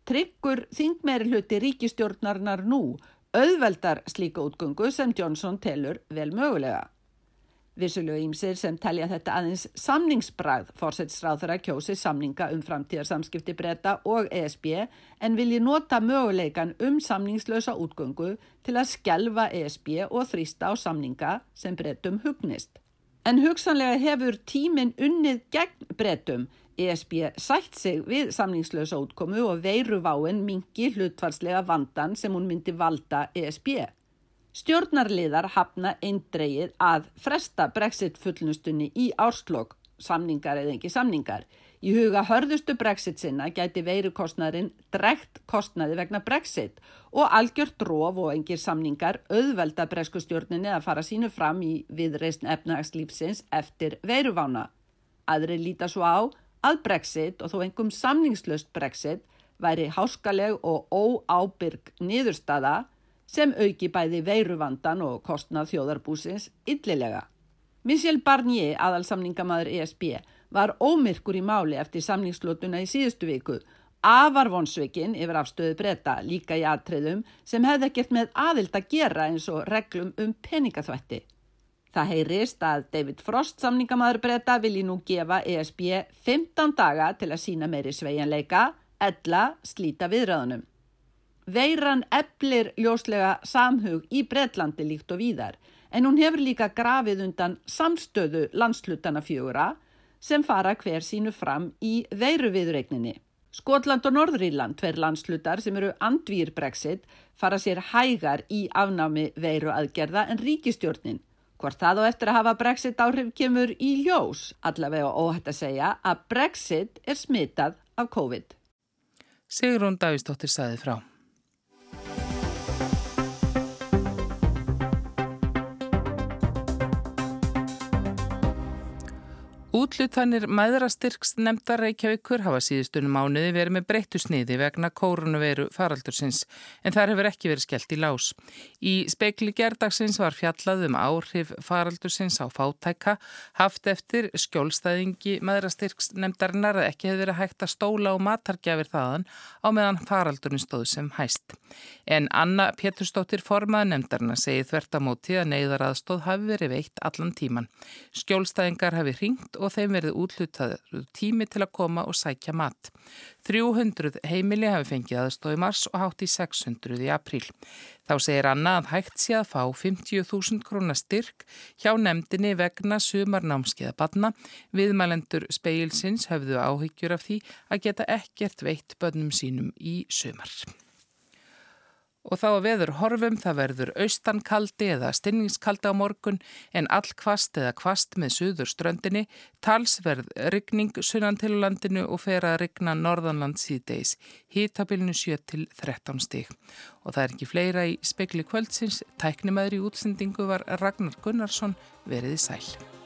Tryggur 0.06 0.66
þingmerilhutti 0.74 1.60
ríkistjórnarnar 1.64 2.62
nú 2.66 2.98
auðveldar 3.34 4.04
slíka 4.12 4.44
útgöngu 4.44 4.92
sem 4.92 5.14
Johnson 5.18 5.58
telur 5.58 6.02
vel 6.10 6.34
mögulega. 6.36 6.90
Vissulegu 7.80 8.20
ímsir 8.20 8.58
sem 8.60 8.76
telja 8.84 9.08
þetta 9.08 9.38
aðeins 9.40 9.62
samningsbrað 9.80 10.74
fórsetsráð 10.76 11.44
þeirra 11.44 11.56
kjósi 11.64 11.96
samninga 11.96 12.50
um 12.52 12.60
framtíðarsamskipti 12.68 13.56
breyta 13.56 13.94
og 14.12 14.28
ESB 14.28 14.68
en 15.24 15.38
vilji 15.40 15.62
nota 15.64 16.02
möguleikan 16.04 16.74
um 16.84 17.00
samningslösa 17.00 17.78
útgöngu 17.80 18.34
til 18.68 18.76
að 18.76 18.92
skjelfa 18.92 19.48
ESB 19.56 19.94
og 20.10 20.28
þrýsta 20.34 20.72
á 20.72 20.76
samninga 20.76 21.38
sem 21.56 21.78
breytum 21.80 22.20
hugnist. 22.26 22.76
En 23.24 23.40
hugsanlega 23.40 24.02
hefur 24.02 24.36
tíminn 24.50 24.92
unnið 25.00 25.40
gegn 25.56 25.96
breytum 25.96 26.48
ESB 26.76 27.32
sætt 27.40 27.80
sig 27.80 28.04
við 28.04 28.34
samningslösa 28.36 29.00
útkomu 29.00 29.46
og 29.48 29.64
veiruváin 29.64 30.44
mingi 30.44 30.92
hlutvarslega 30.92 31.64
vandan 31.68 32.16
sem 32.20 32.34
hún 32.34 32.52
myndi 32.52 32.76
valda 32.76 33.30
ESB. 33.36 33.78
Stjórnarliðar 34.52 35.46
hafna 35.54 35.94
eindreið 36.04 36.74
að 36.84 37.06
fresta 37.24 37.70
brexit 37.72 38.18
fullnustunni 38.20 38.90
í 39.00 39.06
árslokk, 39.16 39.78
samningar 39.96 40.60
eða 40.60 40.74
ekki 40.76 40.92
samningar. 40.92 41.46
Í 41.82 41.94
huga 41.96 42.26
hörðustu 42.28 42.76
brexit 42.78 43.22
sinna 43.24 43.48
gæti 43.56 43.82
veirukostnaðurinn 43.88 44.70
drekt 44.92 45.40
kostnaði 45.50 45.96
vegna 46.02 46.20
brexit 46.26 46.84
og 47.12 47.32
algjört 47.32 47.80
dróf 47.80 48.20
og 48.20 48.34
engir 48.36 48.60
samningar 48.60 49.22
auðvelda 49.32 49.88
breskustjórninni 49.90 50.70
að 50.70 50.86
fara 50.90 51.06
sínu 51.08 51.32
fram 51.32 51.64
í 51.64 51.74
viðreysn 51.88 52.52
efnagslífsins 52.52 53.46
eftir 53.56 53.98
veiruvána. 54.04 54.68
Aðri 55.32 55.62
líta 55.64 55.88
svo 55.88 56.04
á 56.04 56.28
að 56.68 56.84
brexit 56.84 57.42
og 57.42 57.56
þó 57.56 57.62
engum 57.64 57.90
samningslöst 57.90 58.70
brexit 58.76 59.24
væri 59.64 59.88
háskaleg 59.96 60.60
og 60.62 60.92
óábyrg 60.92 61.96
niðurstaða 62.04 62.82
sem 63.32 63.54
auki 63.56 63.88
bæði 63.92 64.22
veiruvandan 64.28 65.04
og 65.06 65.22
kostnað 65.24 65.72
þjóðarbúsins 65.72 66.50
yllilega. 66.68 67.26
Michel 67.88 68.20
Barnier, 68.22 68.76
aðalsamningamæður 68.78 69.72
ESB, 69.80 70.04
var 70.54 70.76
ómyrkur 70.84 71.40
í 71.40 71.42
máli 71.42 71.80
eftir 71.80 72.04
samningslutuna 72.06 72.84
í 72.84 72.90
síðustu 72.90 73.30
viku, 73.30 73.58
afar 74.06 74.52
vonsveikin 74.52 75.16
yfir 75.16 75.40
afstöðu 75.42 75.78
breyta 75.80 76.20
líka 76.26 76.58
í 76.58 76.66
aðtreyðum 76.68 77.24
sem 77.48 77.66
hefði 77.66 77.90
ekkert 77.90 78.16
með 78.18 78.32
aðild 78.46 78.76
að 78.78 78.88
gera 78.94 79.28
eins 79.30 79.48
og 79.50 79.64
reglum 79.70 80.12
um 80.22 80.34
peningaþvætti. 80.48 81.22
Það 81.92 82.12
heyrist 82.14 82.64
að 82.64 82.86
David 82.94 83.22
Frost 83.26 83.64
samningamæður 83.64 84.22
breyta 84.24 84.58
vilji 84.64 84.84
nú 84.88 85.02
gefa 85.08 85.42
ESB 85.44 85.82
15 86.26 86.76
daga 86.78 87.12
til 87.20 87.32
að 87.32 87.44
sína 87.44 87.68
meiri 87.72 87.94
sveianleika, 87.94 88.72
ella 89.02 89.56
slíta 89.66 90.08
viðröðunum. 90.12 90.64
Veiran 91.52 92.04
eblir 92.14 92.70
ljóslega 92.78 93.40
samhug 93.44 94.06
í 94.14 94.22
Breitlandi 94.30 94.86
líkt 94.88 95.12
og 95.12 95.20
víðar 95.20 95.58
en 95.92 96.06
hún 96.08 96.20
hefur 96.22 96.40
líka 96.40 96.70
grafið 96.76 97.24
undan 97.26 97.58
samstöðu 97.68 98.46
landslutana 98.54 99.24
fjögura 99.26 99.74
sem 100.22 100.46
fara 100.48 100.76
hver 100.78 101.04
sínu 101.04 101.34
fram 101.36 101.72
í 101.82 102.06
veiruviðregninni. 102.14 103.18
Skotland 103.52 104.06
og 104.08 104.16
Norðuríland, 104.16 104.78
tver 104.80 105.02
landslutar 105.02 105.60
sem 105.60 105.76
eru 105.76 105.92
andvýr 106.00 106.54
brexit, 106.56 107.04
fara 107.36 107.60
sér 107.60 107.82
hægar 107.92 108.46
í 108.48 108.68
afnámi 108.72 109.32
veiru 109.36 109.74
aðgerða 109.74 110.30
en 110.32 110.40
ríkistjórnin. 110.40 111.20
Hvort 111.60 111.82
það 111.82 112.00
á 112.00 112.04
eftir 112.08 112.32
að 112.32 112.40
hafa 112.40 112.58
brexit 112.64 113.04
áhrif 113.04 113.36
kemur 113.36 113.76
í 113.76 113.92
ljós, 114.06 114.54
allavega 114.62 115.12
óhætt 115.12 115.52
að 115.52 115.60
segja 115.60 115.94
að 116.00 116.26
brexit 116.32 117.04
er 117.04 117.20
smitað 117.20 117.76
af 118.00 118.10
COVID. 118.16 118.56
Sigrun 119.52 120.00
Davísdóttir 120.00 120.50
saði 120.50 120.80
frá. 120.80 121.02
Útlutanir 129.82 130.44
maðurastyrks 130.46 131.32
nefndar 131.42 131.80
Reykjavíkur 131.82 132.44
hafa 132.46 132.60
síðustunum 132.62 133.16
mánuði 133.16 133.54
verið 133.56 133.74
með 133.80 133.86
breyttu 133.90 134.20
sniði 134.22 134.60
vegna 134.60 134.92
kórunveru 134.94 135.70
faraldursins 135.74 136.44
en 136.86 136.94
þar 136.94 137.14
hefur 137.14 137.30
ekki 137.32 137.50
verið 137.50 137.64
skellt 137.64 137.96
í 137.96 137.98
lás. 137.98 138.28
Í 138.78 138.94
speikli 139.10 139.56
gerdagsins 139.58 140.20
var 140.22 140.38
fjallað 140.38 140.84
um 140.86 140.98
áhrif 141.00 141.54
faraldursins 141.66 142.38
á 142.44 142.46
fátæka 142.54 143.16
haft 143.58 143.90
eftir 143.90 144.28
skjólstæðingi 144.44 145.40
maðurastyrks 145.42 146.12
nefndarinnar 146.14 146.84
að 146.84 146.90
ekki 146.92 147.10
hefur 147.10 147.24
verið 147.24 147.40
hægt 147.40 147.66
að 147.66 147.74
stóla 147.74 148.14
og 148.14 148.22
matargjafir 148.28 148.92
þaðan 148.92 149.26
á 149.66 149.68
meðan 149.72 150.02
faraldurinn 150.06 150.62
stóð 150.62 150.86
sem 150.94 151.10
hæst. 151.18 151.58
En 152.06 152.30
Anna 152.36 152.70
Péturstóttir 152.78 153.42
formað 153.42 153.90
nefndarina 153.96 154.38
segið 154.38 154.70
þvertamóti 154.76 155.42
að 155.42 155.50
neyðaraðstóð 155.56 156.24
hafi 156.28 156.54
verið 156.54 156.74
veitt 156.76 157.02
allan 157.02 157.34
tíman. 157.34 157.72
Skjólstæðingar 158.22 159.00
hafi 159.00 159.18
hringt 159.18 159.58
og 159.58 159.71
þeim 159.72 159.96
verið 159.98 160.18
útlutaður 160.24 161.06
tími 161.18 161.48
til 161.50 161.64
að 161.66 161.72
koma 161.78 162.04
og 162.08 162.18
sækja 162.18 162.54
mat. 162.58 162.92
300 163.48 164.22
heimili 164.28 164.70
hafi 164.70 164.90
fengið 164.92 165.24
aðstóð 165.24 165.56
í 165.56 165.62
mars 165.64 165.86
og 165.92 165.98
hátt 166.04 166.26
í 166.26 166.30
600 166.30 167.00
í 167.02 167.10
apríl. 167.14 167.44
Þá 168.08 168.14
segir 168.26 168.50
Anna 168.52 168.76
að 168.82 168.92
hægt 168.92 169.24
sé 169.24 169.38
að 169.40 169.50
fá 169.54 169.64
50.000 169.82 170.68
krónar 170.68 171.00
styrk 171.00 171.48
hjá 171.80 171.94
nefndinni 171.96 172.54
vegna 172.60 173.00
sumarnámskeiða 173.00 173.96
badna. 173.98 174.34
Viðmælendur 174.76 175.48
speilsins 175.54 176.28
höfðu 176.32 176.60
áhyggjur 176.60 177.18
af 177.18 177.26
því 177.28 177.42
að 177.72 177.84
geta 177.88 178.10
ekkert 178.20 178.66
veitt 178.68 178.98
bönnum 179.00 179.32
sínum 179.36 179.72
í 179.80 180.02
sumar. 180.12 180.52
Og 182.30 182.38
þá 182.38 182.48
að 182.52 182.66
veður 182.68 182.92
horfum 183.00 183.38
það 183.42 183.58
verður 183.58 183.92
austankaldi 184.04 184.92
eða 184.96 185.10
stinningskaldi 185.18 185.90
á 185.90 185.94
morgun 185.98 186.38
en 186.78 186.90
all 186.94 187.10
kvast 187.18 187.58
eða 187.58 187.74
kvast 187.78 188.18
með 188.22 188.36
suður 188.36 188.70
ströndinni, 188.70 189.26
talsverð 189.66 190.30
ryggning 190.54 190.94
sunnan 191.02 191.40
til 191.42 191.58
landinu 191.64 192.06
og 192.06 192.22
fer 192.28 192.46
að 192.46 192.60
ryggna 192.66 192.94
norðanland 193.00 193.58
síðdeis, 193.62 194.16
hítabilinu 194.54 195.18
7 195.18 195.42
til 195.50 195.68
13 195.82 196.22
stík. 196.22 196.54
Og 197.02 197.18
það 197.18 197.24
er 197.24 197.36
ekki 197.36 197.50
fleira 197.50 197.90
í 197.90 197.98
spekli 198.06 198.46
kvöldsins, 198.46 199.02
tæknimaður 199.22 199.80
í 199.80 199.84
útsendingu 199.90 200.46
var 200.46 200.68
Ragnar 200.78 201.18
Gunnarsson 201.26 201.78
veriði 202.06 202.38
sæl. 202.38 203.01